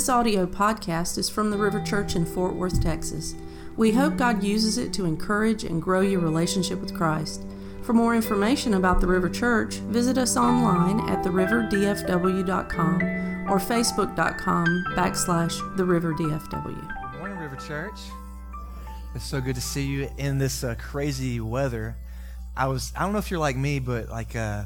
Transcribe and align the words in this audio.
This 0.00 0.08
audio 0.08 0.46
podcast 0.46 1.18
is 1.18 1.28
from 1.28 1.50
the 1.50 1.58
River 1.58 1.78
Church 1.78 2.16
in 2.16 2.24
Fort 2.24 2.54
Worth, 2.54 2.82
Texas. 2.82 3.34
We 3.76 3.92
hope 3.92 4.16
God 4.16 4.42
uses 4.42 4.78
it 4.78 4.94
to 4.94 5.04
encourage 5.04 5.62
and 5.62 5.82
grow 5.82 6.00
your 6.00 6.20
relationship 6.20 6.80
with 6.80 6.94
Christ. 6.94 7.44
For 7.82 7.92
more 7.92 8.14
information 8.14 8.72
about 8.72 9.02
the 9.02 9.06
River 9.06 9.28
Church, 9.28 9.74
visit 9.74 10.16
us 10.16 10.38
online 10.38 11.06
at 11.10 11.22
theriverdfw.com 11.22 13.02
or 13.50 13.58
facebook.com 13.58 14.84
backslash 14.96 15.76
theriverdfw. 15.76 17.18
Morning, 17.18 17.36
River 17.36 17.56
Church. 17.56 18.00
It's 19.14 19.26
so 19.26 19.42
good 19.42 19.56
to 19.56 19.60
see 19.60 19.84
you 19.84 20.08
in 20.16 20.38
this 20.38 20.64
uh, 20.64 20.76
crazy 20.76 21.40
weather. 21.40 21.94
I 22.56 22.68
was, 22.68 22.90
I 22.96 23.00
don't 23.00 23.12
know 23.12 23.18
if 23.18 23.30
you're 23.30 23.38
like 23.38 23.58
me, 23.58 23.80
but 23.80 24.08
like, 24.08 24.34
uh, 24.34 24.64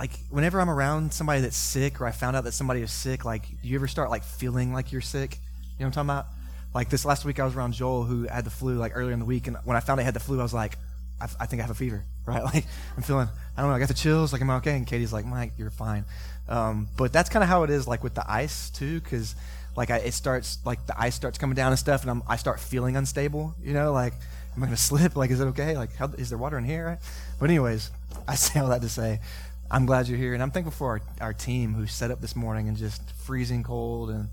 like 0.00 0.12
whenever 0.30 0.58
I'm 0.62 0.70
around 0.70 1.12
somebody 1.12 1.42
that's 1.42 1.58
sick 1.58 2.00
or 2.00 2.06
I 2.06 2.10
found 2.10 2.34
out 2.34 2.44
that 2.44 2.52
somebody 2.52 2.80
is 2.80 2.90
sick, 2.90 3.26
like, 3.26 3.46
do 3.46 3.68
you 3.68 3.76
ever 3.76 3.86
start 3.86 4.08
like 4.08 4.24
feeling 4.24 4.72
like 4.72 4.92
you're 4.92 5.02
sick? 5.02 5.34
You 5.34 5.84
know 5.84 5.88
what 5.90 5.98
I'm 5.98 6.06
talking 6.06 6.06
about? 6.06 6.26
Like 6.74 6.88
this 6.88 7.04
last 7.04 7.26
week, 7.26 7.38
I 7.38 7.44
was 7.44 7.54
around 7.54 7.74
Joel 7.74 8.04
who 8.04 8.22
had 8.22 8.46
the 8.46 8.50
flu 8.50 8.76
like 8.76 8.92
earlier 8.94 9.12
in 9.12 9.18
the 9.18 9.26
week, 9.26 9.46
and 9.46 9.58
when 9.64 9.76
I 9.76 9.80
found 9.80 10.00
I 10.00 10.04
had 10.04 10.14
the 10.14 10.20
flu, 10.20 10.40
I 10.40 10.42
was 10.42 10.54
like, 10.54 10.78
I, 11.20 11.28
I 11.40 11.44
think 11.44 11.60
I 11.60 11.64
have 11.64 11.70
a 11.70 11.74
fever, 11.74 12.02
right? 12.24 12.42
Like 12.42 12.64
I'm 12.96 13.02
feeling, 13.02 13.28
I 13.58 13.60
don't 13.60 13.68
know, 13.68 13.76
I 13.76 13.78
got 13.78 13.88
the 13.88 13.94
chills, 13.94 14.32
like 14.32 14.40
am 14.40 14.48
I 14.48 14.56
okay? 14.56 14.74
And 14.74 14.86
Katie's 14.86 15.12
like, 15.12 15.26
Mike, 15.26 15.52
you're 15.58 15.68
fine. 15.68 16.06
Um, 16.48 16.88
but 16.96 17.12
that's 17.12 17.28
kind 17.28 17.42
of 17.42 17.50
how 17.50 17.64
it 17.64 17.70
is, 17.70 17.86
like 17.86 18.02
with 18.02 18.14
the 18.14 18.24
ice 18.26 18.70
too, 18.70 19.00
because 19.02 19.34
like 19.76 19.90
I, 19.90 19.98
it 19.98 20.14
starts, 20.14 20.60
like 20.64 20.86
the 20.86 20.98
ice 20.98 21.14
starts 21.14 21.36
coming 21.36 21.56
down 21.56 21.72
and 21.72 21.78
stuff, 21.78 22.00
and 22.00 22.10
I'm, 22.10 22.22
I 22.26 22.36
start 22.36 22.58
feeling 22.58 22.96
unstable. 22.96 23.54
You 23.62 23.74
know, 23.74 23.92
like 23.92 24.14
am 24.56 24.62
I 24.62 24.66
gonna 24.66 24.76
slip? 24.78 25.14
Like 25.14 25.30
is 25.30 25.40
it 25.40 25.46
okay? 25.48 25.76
Like 25.76 25.94
how, 25.94 26.06
is 26.16 26.30
there 26.30 26.38
water 26.38 26.56
in 26.56 26.64
here? 26.64 26.86
Right? 26.86 26.98
But 27.38 27.50
anyways, 27.50 27.90
I 28.26 28.34
say 28.36 28.60
all 28.60 28.70
that 28.70 28.80
to 28.80 28.88
say, 28.88 29.20
I'm 29.72 29.86
glad 29.86 30.08
you're 30.08 30.18
here, 30.18 30.34
and 30.34 30.42
I'm 30.42 30.50
thankful 30.50 30.72
for 30.72 30.88
our, 30.88 31.00
our 31.28 31.32
team 31.32 31.74
who 31.74 31.86
set 31.86 32.10
up 32.10 32.20
this 32.20 32.34
morning 32.34 32.66
and 32.66 32.76
just 32.76 33.02
freezing 33.12 33.62
cold 33.62 34.10
and 34.10 34.28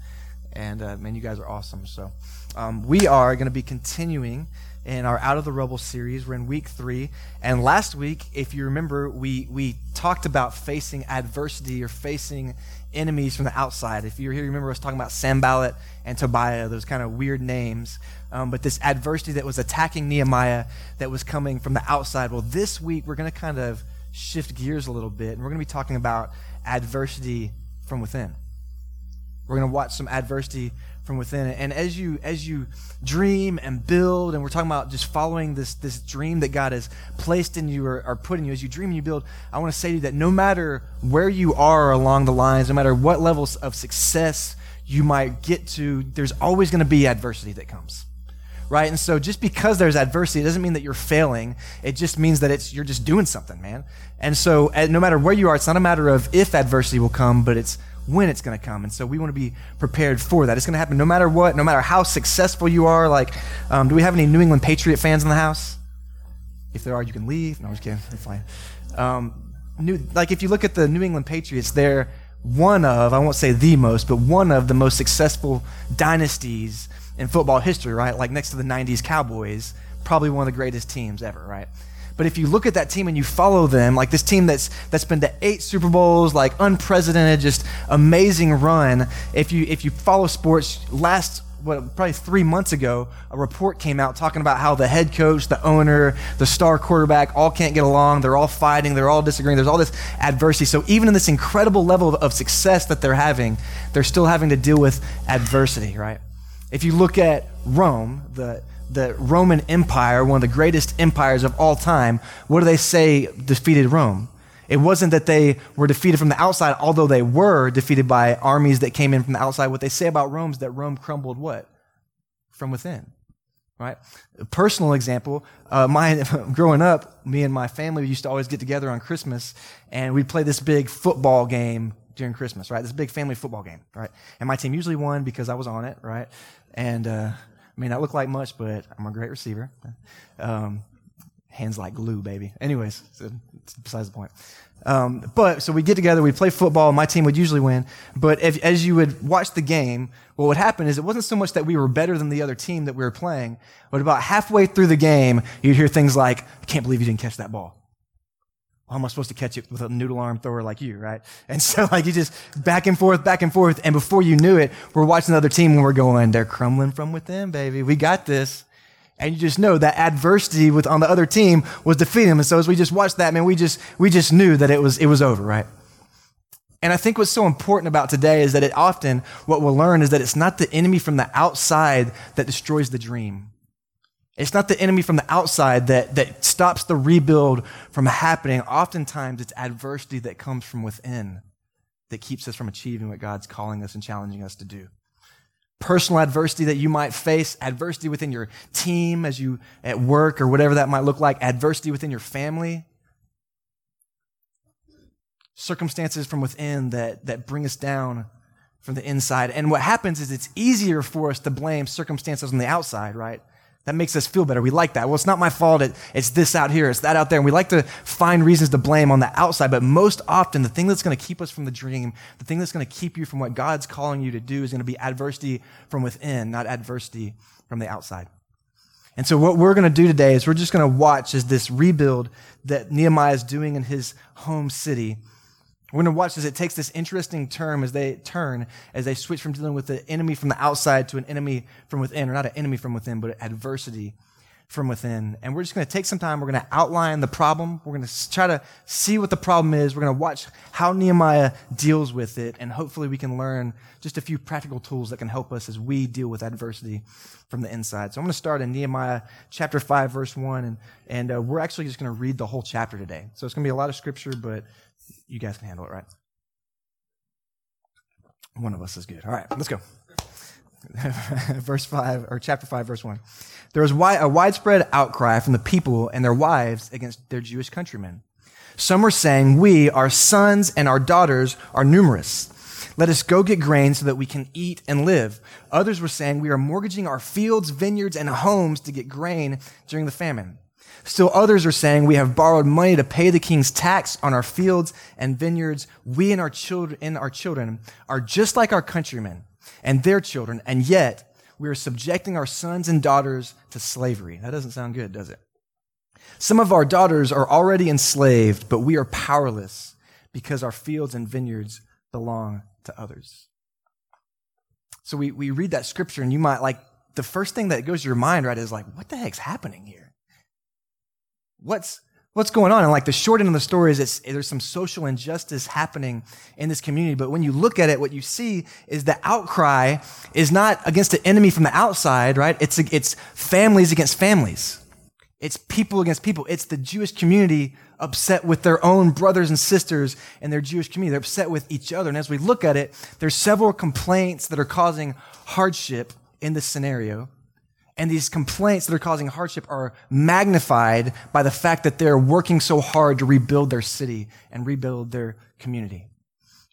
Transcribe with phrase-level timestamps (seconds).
[0.54, 1.86] and uh, man, you guys are awesome.
[1.86, 2.12] So
[2.56, 4.48] um, we are going to be continuing
[4.84, 6.26] in our Out of the Rubble series.
[6.26, 7.10] We're in week three.
[7.44, 12.56] And last week, if you remember, we, we talked about facing adversity or facing
[12.92, 14.06] enemies from the outside.
[14.06, 17.42] If you're here, you remember us talking about Sanballat and Tobiah, those kind of weird
[17.42, 18.00] names.
[18.32, 20.66] Um, but this adversity that was attacking Nehemiah
[20.98, 22.32] that was coming from the outside.
[22.32, 25.50] Well, this week, we're going to kind of shift gears a little bit, and we're
[25.50, 26.32] going to be talking about
[26.66, 27.52] adversity
[27.86, 28.36] from within.
[29.48, 30.72] We're going to watch some adversity
[31.08, 31.48] from within.
[31.48, 32.68] And as you as you
[33.02, 36.90] dream and build, and we're talking about just following this this dream that God has
[37.18, 39.60] placed in you or, or put in you, as you dream and you build, I
[39.60, 42.76] want to say to you that no matter where you are along the lines, no
[42.76, 47.54] matter what levels of success you might get to, there's always going to be adversity
[47.54, 48.07] that comes.
[48.70, 48.90] Right?
[48.90, 51.56] And so just because there's adversity, it doesn't mean that you're failing.
[51.84, 53.86] It just means that it's you're just doing something, man.
[54.20, 57.08] And so no matter where you are, it's not a matter of if adversity will
[57.08, 58.84] come, but it's when it's going to come.
[58.84, 60.58] And so we want to be prepared for that.
[60.58, 63.08] It's going to happen no matter what, no matter how successful you are.
[63.08, 63.34] Like,
[63.70, 65.78] um, do we have any New England Patriot fans in the house?
[66.74, 67.62] If there are, you can leave.
[67.62, 68.00] No, I'm just kidding.
[68.12, 68.44] It's fine.
[68.96, 72.10] Um, new, like, if you look at the New England Patriots, they're
[72.44, 75.64] one of, I won't say the most, but one of the most successful
[75.96, 78.18] dynasties in football history, right?
[78.18, 79.74] Like next to the 90s Cowboys,
[80.04, 81.68] probably one of the greatest teams ever, right?
[82.18, 84.70] But if you look at that team and you follow them, like this team that's
[84.90, 89.08] that's been to eight Super Bowls, like unprecedented, just amazing run.
[89.34, 94.00] If you if you follow sports, last what probably three months ago, a report came
[94.00, 97.84] out talking about how the head coach, the owner, the star quarterback all can't get
[97.84, 98.22] along.
[98.22, 98.96] They're all fighting.
[98.96, 99.58] They're all disagreeing.
[99.58, 100.66] There's all this adversity.
[100.66, 103.58] So even in this incredible level of success that they're having,
[103.94, 106.20] they're still having to deal with adversity, right?
[106.72, 111.60] If you look at Rome, the the Roman Empire, one of the greatest empires of
[111.60, 114.30] all time, what do they say defeated Rome?
[114.70, 118.80] It wasn't that they were defeated from the outside, although they were defeated by armies
[118.80, 119.68] that came in from the outside.
[119.68, 121.70] What they say about Rome is that Rome crumbled what?
[122.52, 123.12] From within.
[123.80, 123.98] Right?
[124.40, 126.24] A personal example, uh, my,
[126.54, 129.54] growing up, me and my family used to always get together on Christmas
[129.92, 132.82] and we'd play this big football game during Christmas, right?
[132.82, 134.10] This big family football game, right?
[134.40, 136.28] And my team usually won because I was on it, right?
[136.74, 137.32] And, uh,
[137.78, 139.70] may not look like much, but I'm a great receiver.
[140.40, 140.84] Um,
[141.50, 142.54] hands like glue, baby.
[142.60, 143.02] Anyways,
[143.84, 144.32] besides the point.
[144.86, 146.92] Um, but so we get together, we play football.
[146.92, 147.86] My team would usually win.
[148.16, 151.36] But if, as you would watch the game, what would happen is it wasn't so
[151.36, 153.58] much that we were better than the other team that we were playing,
[153.92, 157.20] but about halfway through the game, you'd hear things like, "I can't believe you didn't
[157.20, 157.77] catch that ball."
[158.90, 161.22] How am I supposed to catch it with a noodle arm thrower like you, right?
[161.50, 163.82] And so like you just back and forth, back and forth.
[163.84, 166.92] And before you knew it, we're watching the other team and we're going, they're crumbling
[166.92, 167.84] from within, baby.
[167.84, 168.64] We got this.
[169.20, 172.40] And you just know that adversity with on the other team was defeating them.
[172.40, 174.82] And so as we just watched that, man, we just, we just knew that it
[174.82, 175.66] was, it was over, right?
[176.84, 180.04] And I think what's so important about today is that it often, what we'll learn
[180.04, 183.50] is that it's not the enemy from the outside that destroys the dream.
[184.38, 188.62] It's not the enemy from the outside that, that stops the rebuild from happening.
[188.62, 191.42] Oftentimes, it's adversity that comes from within
[192.10, 194.88] that keeps us from achieving what God's calling us and challenging us to do.
[195.80, 200.48] Personal adversity that you might face, adversity within your team as you at work or
[200.48, 202.86] whatever that might look like, adversity within your family,
[205.56, 208.26] circumstances from within that, that bring us down
[208.80, 209.52] from the inside.
[209.52, 213.42] And what happens is it's easier for us to blame circumstances on the outside, right?
[213.88, 214.62] That makes us feel better.
[214.62, 215.08] We like that.
[215.08, 215.82] Well, it's not my fault.
[215.82, 216.90] It, it's this out here.
[216.90, 217.40] It's that out there.
[217.40, 219.72] And we like to find reasons to blame on the outside.
[219.72, 222.60] But most often, the thing that's going to keep us from the dream, the thing
[222.60, 224.86] that's going to keep you from what God's calling you to do is going to
[224.86, 227.34] be adversity from within, not adversity
[227.70, 228.28] from the outside.
[229.16, 231.46] And so what we're going to do today is we're just going to watch as
[231.46, 232.30] this rebuild
[232.66, 235.16] that Nehemiah is doing in his home city
[235.98, 239.16] We're going to watch as it takes this interesting term as they turn, as they
[239.16, 242.34] switch from dealing with the enemy from the outside to an enemy from within, or
[242.34, 244.14] not an enemy from within, but adversity
[244.68, 245.38] from within.
[245.42, 246.40] And we're just going to take some time.
[246.40, 247.82] We're going to outline the problem.
[247.84, 249.96] We're going to try to see what the problem is.
[249.96, 252.58] We're going to watch how Nehemiah deals with it.
[252.60, 255.80] And hopefully we can learn just a few practical tools that can help us as
[255.80, 257.02] we deal with adversity
[257.48, 258.14] from the inside.
[258.14, 260.64] So I'm going to start in Nehemiah chapter 5, verse 1.
[260.64, 260.78] And,
[261.08, 263.26] and uh, we're actually just going to read the whole chapter today.
[263.34, 264.64] So it's going to be a lot of scripture, but
[265.28, 266.06] you guys can handle it, right?
[268.56, 269.24] One of us is good.
[269.26, 269.80] All right, let's go.
[271.60, 273.20] verse 5, or chapter 5, verse 1.
[273.74, 278.24] There was a widespread outcry from the people and their wives against their Jewish countrymen.
[278.76, 282.54] Some were saying, We, our sons and our daughters, are numerous.
[282.96, 285.40] Let us go get grain so that we can eat and live.
[285.72, 290.06] Others were saying, We are mortgaging our fields, vineyards, and homes to get grain during
[290.06, 290.58] the famine.
[291.04, 294.44] Still others are saying, We have borrowed money to pay the king's tax on our
[294.44, 295.88] fields and vineyards.
[296.06, 297.80] We and our children, and our children
[298.10, 299.44] are just like our countrymen
[299.84, 304.40] and their children, and yet we are subjecting our sons and daughters to slavery.
[304.42, 305.40] That doesn't sound good, does it?
[306.40, 309.96] Some of our daughters are already enslaved, but we are powerless
[310.34, 311.82] because our fields and vineyards
[312.12, 313.48] belong to others.
[315.04, 316.80] So we, we read that scripture, and you might like
[317.16, 319.86] the first thing that goes to your mind, right, is like, what the heck's happening
[319.86, 320.07] here?
[321.68, 322.00] What's
[322.32, 322.84] what's going on?
[322.84, 326.24] And like the short end of the story is it's, there's some social injustice happening
[326.56, 327.16] in this community.
[327.16, 329.98] But when you look at it, what you see is the outcry
[330.34, 332.56] is not against an enemy from the outside, right?
[332.62, 334.80] It's, it's families against families.
[335.42, 336.46] It's people against people.
[336.48, 341.12] It's the Jewish community upset with their own brothers and sisters in their Jewish community.
[341.12, 342.08] They're upset with each other.
[342.08, 345.16] And as we look at it, there's several complaints that are causing
[345.48, 347.30] hardship in this scenario.
[347.98, 352.60] And these complaints that are causing hardship are magnified by the fact that they're working
[352.60, 356.06] so hard to rebuild their city and rebuild their community.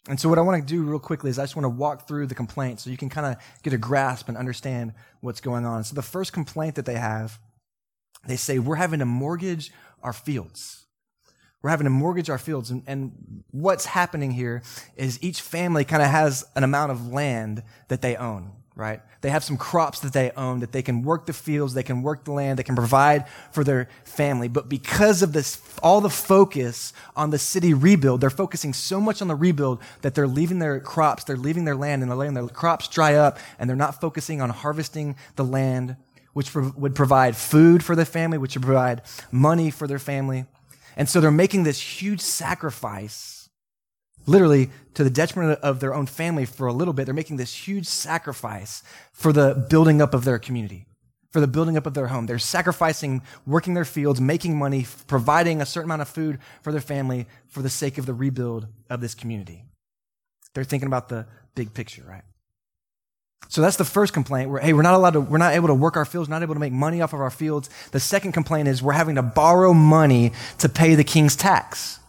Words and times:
And 0.07 0.19
so 0.19 0.29
what 0.29 0.37
I 0.37 0.41
want 0.41 0.61
to 0.61 0.73
do 0.73 0.83
real 0.83 0.99
quickly 0.99 1.31
is 1.31 1.39
I 1.39 1.43
just 1.43 1.55
want 1.55 1.63
to 1.63 1.69
walk 1.69 2.07
through 2.07 2.27
the 2.27 2.35
complaints 2.35 2.83
so 2.83 2.91
you 2.91 2.97
can 2.97 3.09
kind 3.09 3.25
of 3.25 3.43
get 3.63 3.73
a 3.73 3.77
grasp 3.77 4.29
and 4.29 4.37
understand 4.37 4.93
what's 5.21 5.41
going 5.41 5.65
on. 5.65 5.83
So 5.83 5.95
the 5.95 6.03
first 6.03 6.31
complaint 6.31 6.75
that 6.75 6.85
they 6.85 6.95
have, 6.95 7.39
they 8.27 8.35
say, 8.35 8.59
we're 8.59 8.75
having 8.75 8.99
to 8.99 9.05
mortgage 9.05 9.71
our 10.03 10.13
fields. 10.13 10.85
We're 11.63 11.71
having 11.71 11.85
to 11.85 11.91
mortgage 11.91 12.29
our 12.29 12.37
fields. 12.37 12.69
And, 12.69 12.83
and 12.85 13.43
what's 13.49 13.87
happening 13.87 14.29
here 14.29 14.61
is 14.95 15.17
each 15.23 15.41
family 15.41 15.83
kind 15.83 16.03
of 16.03 16.09
has 16.09 16.45
an 16.55 16.63
amount 16.63 16.91
of 16.91 17.07
land 17.11 17.63
that 17.87 18.03
they 18.03 18.15
own 18.15 18.51
right? 18.75 19.01
They 19.21 19.29
have 19.29 19.43
some 19.43 19.55
crops 19.57 20.01
that 20.01 20.11
they 20.11 20.31
own, 20.31 20.59
that 20.59 20.73
they 20.73 20.81
can 20.81 21.01
work 21.01 21.25
the 21.25 21.33
fields, 21.33 21.73
they 21.73 21.83
can 21.83 22.01
work 22.03 22.25
the 22.25 22.33
land, 22.33 22.59
they 22.59 22.63
can 22.63 22.75
provide 22.75 23.25
for 23.51 23.63
their 23.63 23.87
family. 24.03 24.49
But 24.49 24.67
because 24.67 25.21
of 25.21 25.31
this, 25.31 25.61
all 25.81 26.01
the 26.01 26.09
focus 26.09 26.91
on 27.15 27.29
the 27.29 27.39
city 27.39 27.73
rebuild, 27.73 28.19
they're 28.21 28.29
focusing 28.29 28.73
so 28.73 28.99
much 28.99 29.21
on 29.21 29.29
the 29.29 29.35
rebuild 29.35 29.81
that 30.01 30.13
they're 30.13 30.27
leaving 30.27 30.59
their 30.59 30.79
crops, 30.81 31.23
they're 31.23 31.37
leaving 31.37 31.63
their 31.63 31.75
land, 31.75 32.01
and 32.01 32.11
they're 32.11 32.17
letting 32.17 32.33
their 32.33 32.47
crops 32.47 32.89
dry 32.89 33.15
up, 33.15 33.39
and 33.57 33.69
they're 33.69 33.77
not 33.77 34.01
focusing 34.01 34.41
on 34.41 34.49
harvesting 34.49 35.15
the 35.37 35.45
land, 35.45 35.95
which 36.33 36.53
would 36.53 36.95
provide 36.95 37.37
food 37.37 37.81
for 37.81 37.95
their 37.95 38.05
family, 38.05 38.37
which 38.37 38.55
would 38.55 38.65
provide 38.65 39.01
money 39.31 39.71
for 39.71 39.87
their 39.87 39.99
family. 39.99 40.45
And 40.97 41.07
so 41.07 41.21
they're 41.21 41.31
making 41.31 41.63
this 41.63 41.79
huge 41.79 42.21
sacrifice 42.21 43.34
literally 44.25 44.69
to 44.93 45.03
the 45.03 45.09
detriment 45.09 45.59
of 45.61 45.79
their 45.79 45.93
own 45.93 46.05
family 46.05 46.45
for 46.45 46.67
a 46.67 46.73
little 46.73 46.93
bit. 46.93 47.05
They're 47.05 47.13
making 47.13 47.37
this 47.37 47.67
huge 47.67 47.85
sacrifice 47.85 48.83
for 49.11 49.31
the 49.31 49.65
building 49.69 50.01
up 50.01 50.13
of 50.13 50.25
their 50.25 50.39
community, 50.39 50.85
for 51.31 51.39
the 51.39 51.47
building 51.47 51.77
up 51.77 51.85
of 51.85 51.93
their 51.93 52.07
home. 52.07 52.25
They're 52.25 52.39
sacrificing 52.39 53.21
working 53.45 53.73
their 53.73 53.85
fields, 53.85 54.21
making 54.21 54.57
money, 54.57 54.85
providing 55.07 55.61
a 55.61 55.65
certain 55.65 55.89
amount 55.89 56.01
of 56.01 56.09
food 56.09 56.39
for 56.61 56.71
their 56.71 56.81
family 56.81 57.27
for 57.47 57.61
the 57.61 57.69
sake 57.69 57.97
of 57.97 58.05
the 58.05 58.13
rebuild 58.13 58.67
of 58.89 59.01
this 59.01 59.15
community. 59.15 59.65
They're 60.53 60.63
thinking 60.63 60.87
about 60.87 61.09
the 61.09 61.27
big 61.53 61.73
picture, 61.73 62.03
right? 62.07 62.23
So 63.47 63.61
that's 63.61 63.77
the 63.77 63.85
first 63.85 64.13
complaint. 64.13 64.49
We're, 64.49 64.59
hey, 64.59 64.73
we're 64.73 64.81
not 64.81 64.95
allowed 64.95 65.11
to, 65.11 65.21
we're 65.21 65.37
not 65.37 65.53
able 65.53 65.67
to 65.67 65.73
work 65.73 65.97
our 65.97 66.05
fields, 66.05 66.29
not 66.29 66.41
able 66.41 66.55
to 66.55 66.59
make 66.59 66.73
money 66.73 67.01
off 67.01 67.13
of 67.13 67.21
our 67.21 67.29
fields. 67.29 67.69
The 67.91 67.99
second 67.99 68.31
complaint 68.31 68.67
is 68.67 68.81
we're 68.81 68.93
having 68.93 69.15
to 69.15 69.21
borrow 69.21 69.73
money 69.73 70.31
to 70.59 70.69
pay 70.69 70.95
the 70.95 71.03
king's 71.03 71.35
tax. 71.35 71.99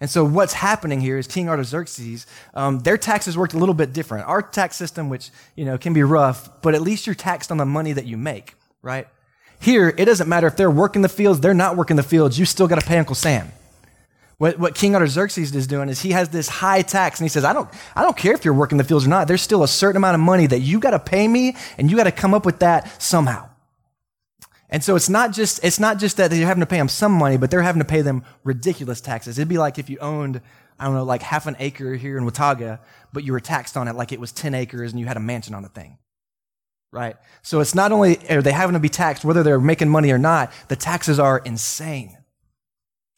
And 0.00 0.10
so 0.10 0.24
what's 0.24 0.52
happening 0.52 1.00
here 1.00 1.18
is 1.18 1.26
King 1.26 1.48
Artaxerxes, 1.48 2.26
um, 2.52 2.80
their 2.80 2.98
taxes 2.98 3.38
worked 3.38 3.54
a 3.54 3.58
little 3.58 3.74
bit 3.74 3.92
different. 3.92 4.26
Our 4.26 4.42
tax 4.42 4.76
system, 4.76 5.08
which, 5.08 5.30
you 5.56 5.64
know, 5.64 5.78
can 5.78 5.92
be 5.92 6.02
rough, 6.02 6.60
but 6.62 6.74
at 6.74 6.82
least 6.82 7.06
you're 7.06 7.14
taxed 7.14 7.50
on 7.50 7.58
the 7.58 7.64
money 7.64 7.92
that 7.92 8.04
you 8.04 8.16
make, 8.16 8.54
right? 8.82 9.06
Here, 9.60 9.94
it 9.96 10.04
doesn't 10.04 10.28
matter 10.28 10.46
if 10.46 10.56
they're 10.56 10.70
working 10.70 11.02
the 11.02 11.08
fields, 11.08 11.40
they're 11.40 11.54
not 11.54 11.76
working 11.76 11.96
the 11.96 12.02
fields, 12.02 12.38
you 12.38 12.44
still 12.44 12.66
got 12.66 12.80
to 12.80 12.86
pay 12.86 12.98
Uncle 12.98 13.14
Sam. 13.14 13.50
What, 14.38 14.58
what 14.58 14.74
King 14.74 14.94
Artaxerxes 14.94 15.54
is 15.54 15.66
doing 15.66 15.88
is 15.88 16.02
he 16.02 16.10
has 16.10 16.28
this 16.28 16.48
high 16.48 16.82
tax 16.82 17.20
and 17.20 17.24
he 17.24 17.28
says, 17.28 17.44
I 17.44 17.52
don't, 17.52 17.70
I 17.94 18.02
don't 18.02 18.16
care 18.16 18.34
if 18.34 18.44
you're 18.44 18.52
working 18.52 18.78
the 18.78 18.84
fields 18.84 19.06
or 19.06 19.08
not. 19.08 19.28
There's 19.28 19.42
still 19.42 19.62
a 19.62 19.68
certain 19.68 19.96
amount 19.96 20.16
of 20.16 20.20
money 20.20 20.46
that 20.48 20.60
you 20.60 20.80
got 20.80 20.90
to 20.90 20.98
pay 20.98 21.28
me 21.28 21.56
and 21.78 21.88
you 21.88 21.96
got 21.96 22.04
to 22.04 22.12
come 22.12 22.34
up 22.34 22.44
with 22.44 22.58
that 22.58 23.00
somehow. 23.00 23.48
And 24.70 24.82
so 24.82 24.96
it's 24.96 25.08
not 25.08 25.32
just, 25.32 25.62
it's 25.62 25.78
not 25.78 25.98
just 25.98 26.16
that 26.16 26.30
they're 26.30 26.46
having 26.46 26.60
to 26.60 26.66
pay 26.66 26.78
them 26.78 26.88
some 26.88 27.12
money, 27.12 27.36
but 27.36 27.50
they're 27.50 27.62
having 27.62 27.80
to 27.80 27.86
pay 27.86 28.02
them 28.02 28.24
ridiculous 28.42 29.00
taxes. 29.00 29.38
It'd 29.38 29.48
be 29.48 29.58
like 29.58 29.78
if 29.78 29.90
you 29.90 29.98
owned, 29.98 30.40
I 30.78 30.86
don't 30.86 30.94
know, 30.94 31.04
like 31.04 31.22
half 31.22 31.46
an 31.46 31.56
acre 31.58 31.94
here 31.94 32.16
in 32.16 32.24
Watauga, 32.24 32.80
but 33.12 33.24
you 33.24 33.32
were 33.32 33.40
taxed 33.40 33.76
on 33.76 33.88
it 33.88 33.94
like 33.94 34.12
it 34.12 34.20
was 34.20 34.32
10 34.32 34.54
acres 34.54 34.90
and 34.90 35.00
you 35.00 35.06
had 35.06 35.16
a 35.16 35.20
mansion 35.20 35.54
on 35.54 35.62
the 35.62 35.68
thing. 35.68 35.98
Right? 36.90 37.16
So 37.42 37.60
it's 37.60 37.74
not 37.74 37.92
only 37.92 38.18
are 38.30 38.42
they 38.42 38.52
having 38.52 38.74
to 38.74 38.80
be 38.80 38.88
taxed, 38.88 39.24
whether 39.24 39.42
they're 39.42 39.60
making 39.60 39.88
money 39.88 40.10
or 40.10 40.18
not, 40.18 40.52
the 40.68 40.76
taxes 40.76 41.18
are 41.18 41.38
insane. 41.38 42.16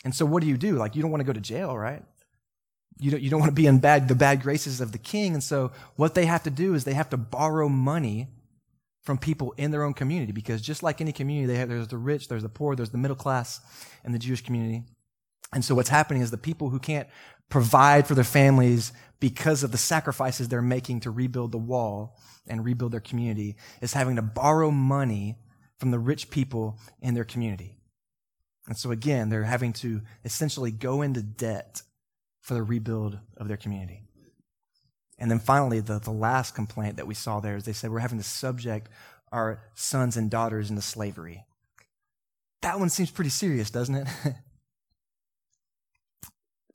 And 0.05 0.15
so 0.15 0.25
what 0.27 0.41
do 0.43 0.49
you 0.49 0.57
do? 0.57 0.77
Like 0.77 0.97
you 0.97 1.03
don't 1.03 1.11
want 1.11 1.21
to 1.21 1.27
go 1.27 1.33
to 1.33 1.41
jail, 1.41 1.77
right? 1.77 2.03
You 2.99 3.11
don't, 3.11 3.23
you 3.23 3.29
don't 3.29 3.41
want 3.41 3.51
to 3.51 3.55
be 3.55 3.67
in 3.67 3.79
bad, 3.79 4.09
the 4.09 4.15
bad 4.15 4.43
graces 4.43 4.81
of 4.81 4.93
the 4.93 4.99
king. 4.99 5.35
And 5.35 5.43
so 5.43 5.73
what 5.97 6.15
they 6.15 6.25
have 6.27 6.43
to 6.45 6.51
do 6.51 6.75
is 6.75 6.85
they 6.85 6.95
have 6.95 7.11
to 7.11 7.17
borrow 7.17 7.69
money 7.69 8.29
from 9.07 9.17
people 9.17 9.55
in 9.57 9.71
their 9.71 9.85
own 9.85 9.95
community 9.95 10.33
because 10.33 10.61
just 10.61 10.83
like 10.83 11.01
any 11.01 11.13
community, 11.13 11.55
have, 11.55 11.69
there's 11.69 11.87
the 11.87 11.97
rich, 11.97 12.27
there's 12.27 12.43
the 12.43 12.49
poor, 12.49 12.75
there's 12.75 12.91
the 12.91 12.99
middle 12.99 13.17
class 13.17 13.61
in 14.05 14.11
the 14.11 14.19
Jewish 14.19 14.43
community. 14.43 14.83
And 15.53 15.65
so 15.65 15.77
what's 15.77 15.89
happening 15.89 16.23
is 16.23 16.33
the 16.33 16.37
people 16.37 16.71
who 16.71 16.81
can't 16.81 17.07
provide 17.49 18.09
for 18.09 18.17
their 18.17 18.25
families 18.25 18.93
because 19.21 19.63
of 19.63 19.71
the 19.71 19.79
sacrifices 19.79 20.49
they're 20.49 20.61
making 20.61 21.01
to 21.01 21.13
rebuild 21.13 21.53
the 21.53 21.59
wall 21.59 22.19
and 22.49 22.65
rebuild 22.65 22.91
their 22.91 23.01
community 23.01 23.55
is 23.81 23.93
having 23.93 24.17
to 24.17 24.23
borrow 24.23 24.73
money 24.73 25.37
from 25.79 25.93
the 25.93 26.01
rich 26.01 26.29
people 26.29 26.77
in 27.01 27.15
their 27.15 27.25
community. 27.25 27.77
And 28.67 28.77
so 28.77 28.91
again, 28.91 29.29
they're 29.29 29.45
having 29.45 29.73
to 29.75 30.03
essentially 30.25 30.73
go 30.73 31.03
into 31.03 31.23
debt 31.23 31.83
for 32.41 32.55
the 32.55 32.63
rebuild 32.65 33.21
of 33.37 33.47
their 33.47 33.57
community. 33.57 34.03
And 35.19 35.31
then 35.31 35.39
finally, 35.39 35.81
the, 35.81 35.99
the 35.99 36.11
last 36.11 36.55
complaint 36.55 36.97
that 36.97 37.07
we 37.07 37.15
saw 37.15 37.41
there 37.41 37.57
is 37.57 37.65
they 37.65 37.73
said 37.73 37.91
we're 37.91 38.01
having 38.01 38.19
to 38.19 38.25
subject 38.25 38.89
our 39.33 39.61
sons 39.75 40.17
and 40.17 40.31
daughters 40.31 40.71
into 40.71 40.83
slavery. 40.83 41.45
That 42.63 42.79
one 42.79 42.89
seems 42.91 43.11
pretty 43.11 43.31
serious, 43.31 43.71
doesn't 43.71 43.95
it? 43.95 44.09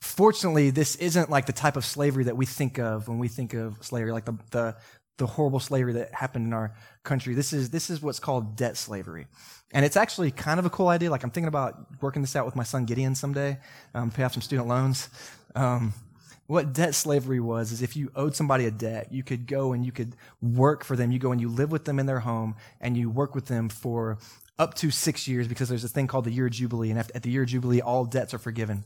Fortunately, 0.02 0.72
this 0.72 0.96
isn't 0.96 1.30
like 1.30 1.46
the 1.46 1.54
type 1.54 1.78
of 1.78 1.86
slavery 1.86 2.24
that 2.26 2.36
we 2.36 2.46
think 2.46 2.80
of 2.80 3.08
when 3.08 3.20
we 3.20 3.28
think 3.28 3.54
of 3.54 3.78
slavery, 3.82 4.12
like 4.12 4.26
the, 4.26 4.38
the, 4.50 4.76
the 5.18 5.28
horrible 5.28 5.60
slavery 5.60 5.94
that 5.94 6.14
happened 6.14 6.48
in 6.48 6.54
our 6.54 6.74
country. 7.04 7.36
This 7.36 7.54
is, 7.54 7.70
this 7.70 7.90
is 7.90 8.02
what's 8.02 8.20
called 8.20 8.56
debt 8.56 8.78
slavery. 8.78 9.28
And 9.72 9.86
it's 9.86 9.96
actually 9.96 10.32
kind 10.32 10.60
of 10.60 10.66
a 10.66 10.70
cool 10.70 10.88
idea. 10.88 11.12
Like 11.12 11.24
I'm 11.24 11.30
thinking 11.30 11.48
about 11.48 12.02
working 12.02 12.24
this 12.24 12.36
out 12.36 12.46
with 12.46 12.56
my 12.56 12.64
son 12.64 12.86
Gideon 12.86 13.14
someday, 13.14 13.60
um, 13.94 14.10
pay 14.10 14.24
off 14.24 14.34
some 14.34 14.42
student 14.42 14.68
loans. 14.68 15.10
Um, 15.56 15.94
What 16.52 16.74
debt 16.74 16.96
slavery 16.96 17.40
was 17.40 17.72
is 17.72 17.82
if 17.82 17.96
you 17.96 18.12
owed 18.14 18.36
somebody 18.36 18.66
a 18.66 18.72
debt, 18.72 19.14
you 19.14 19.24
could 19.24 19.48
go 19.48 19.72
and 19.72 19.86
you 19.86 19.94
could 19.94 20.18
work 20.42 20.84
for 20.84 20.98
them. 20.98 21.10
You 21.10 21.18
go 21.18 21.32
and 21.32 21.40
you 21.40 21.48
live 21.48 21.72
with 21.72 21.86
them 21.86 21.98
in 21.98 22.08
their 22.08 22.20
home 22.20 22.56
and 22.82 22.98
you 22.98 23.10
work 23.10 23.34
with 23.34 23.46
them 23.46 23.70
for 23.70 24.18
up 24.60 24.74
to 24.74 24.92
six 24.92 25.30
years 25.30 25.48
because 25.48 25.70
there's 25.70 25.86
a 25.86 25.88
thing 25.88 26.08
called 26.08 26.26
the 26.26 26.32
year 26.32 26.48
of 26.48 26.52
Jubilee. 26.52 26.90
And 26.90 27.00
at 27.00 27.24
the 27.24 27.30
year 27.30 27.44
of 27.44 27.48
Jubilee, 27.48 27.80
all 27.80 28.04
debts 28.04 28.34
are 28.34 28.38
forgiven. 28.38 28.84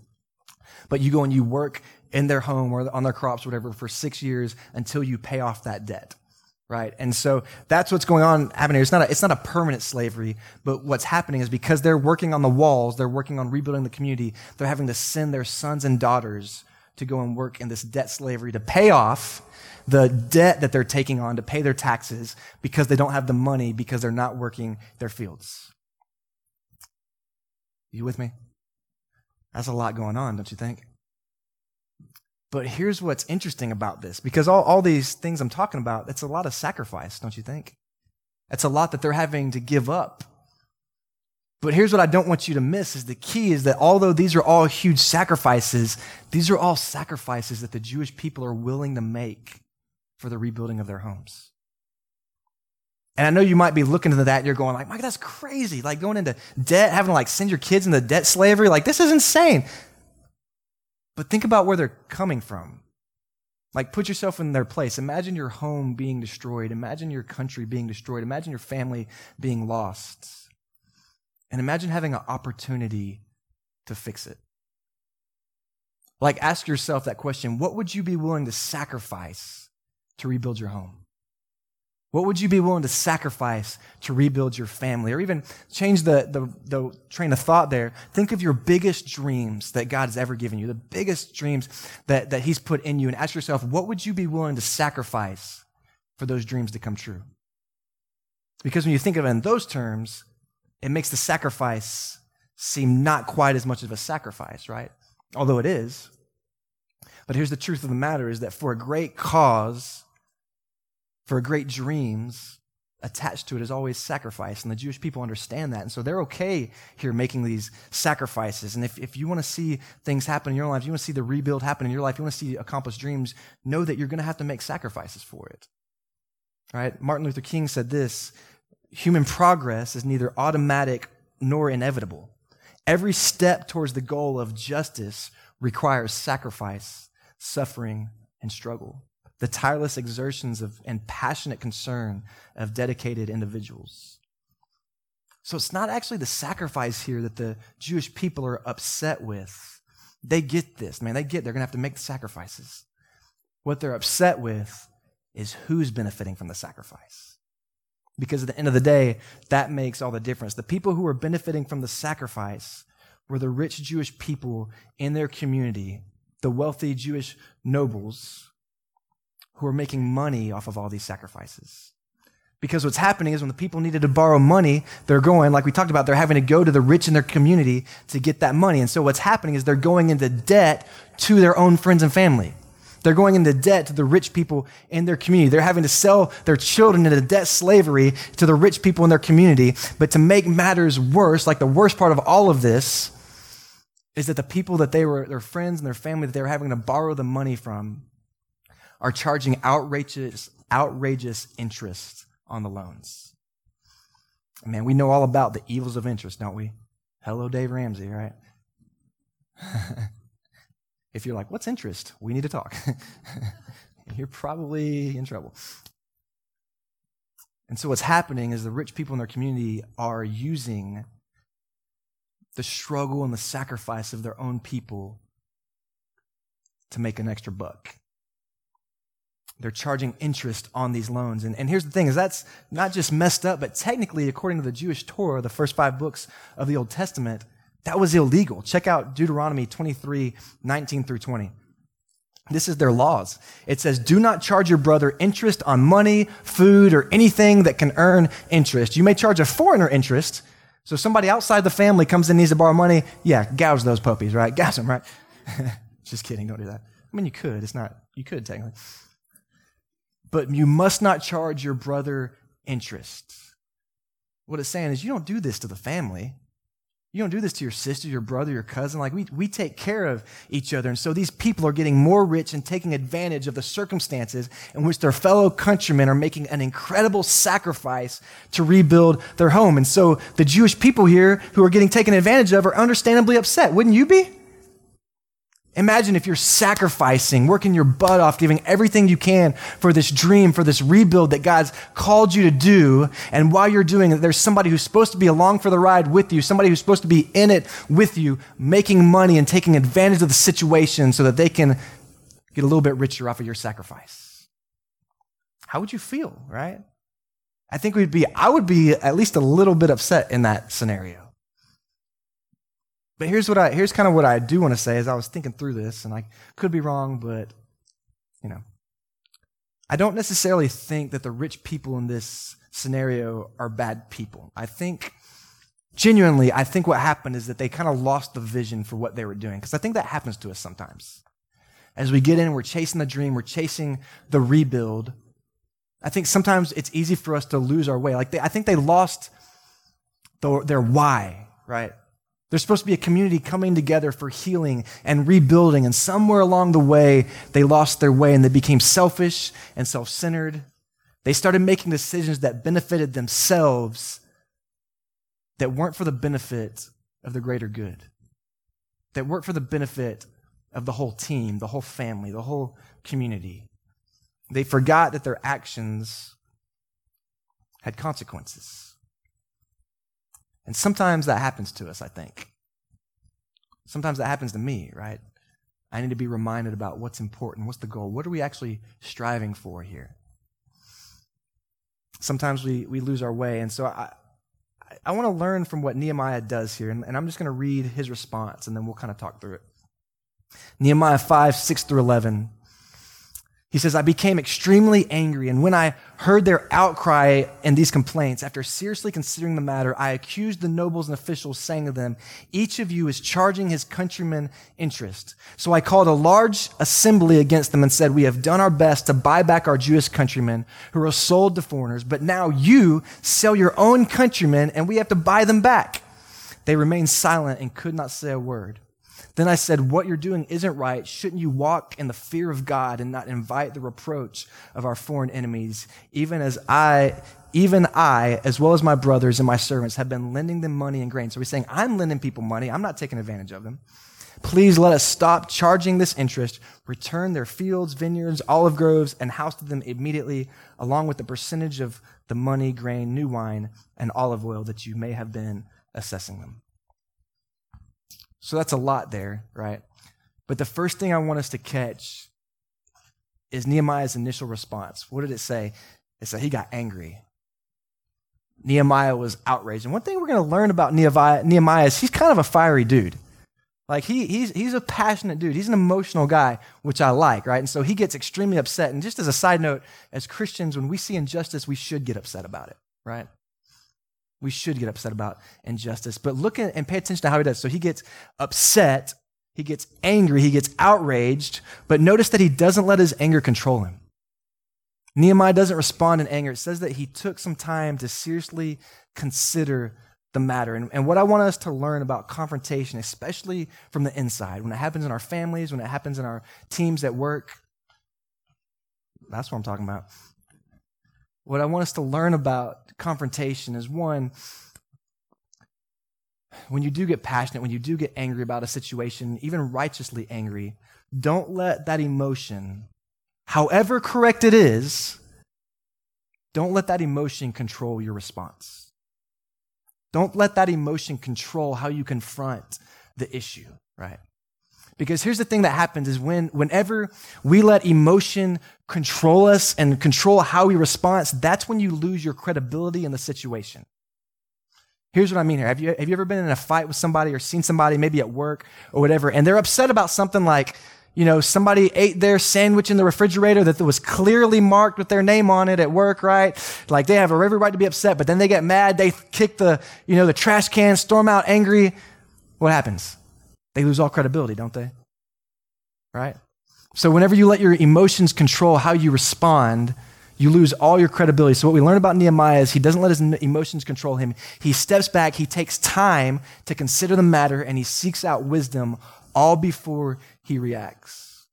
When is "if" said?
118.85-118.99, 118.99-119.17, 211.15-211.25, 286.15-286.25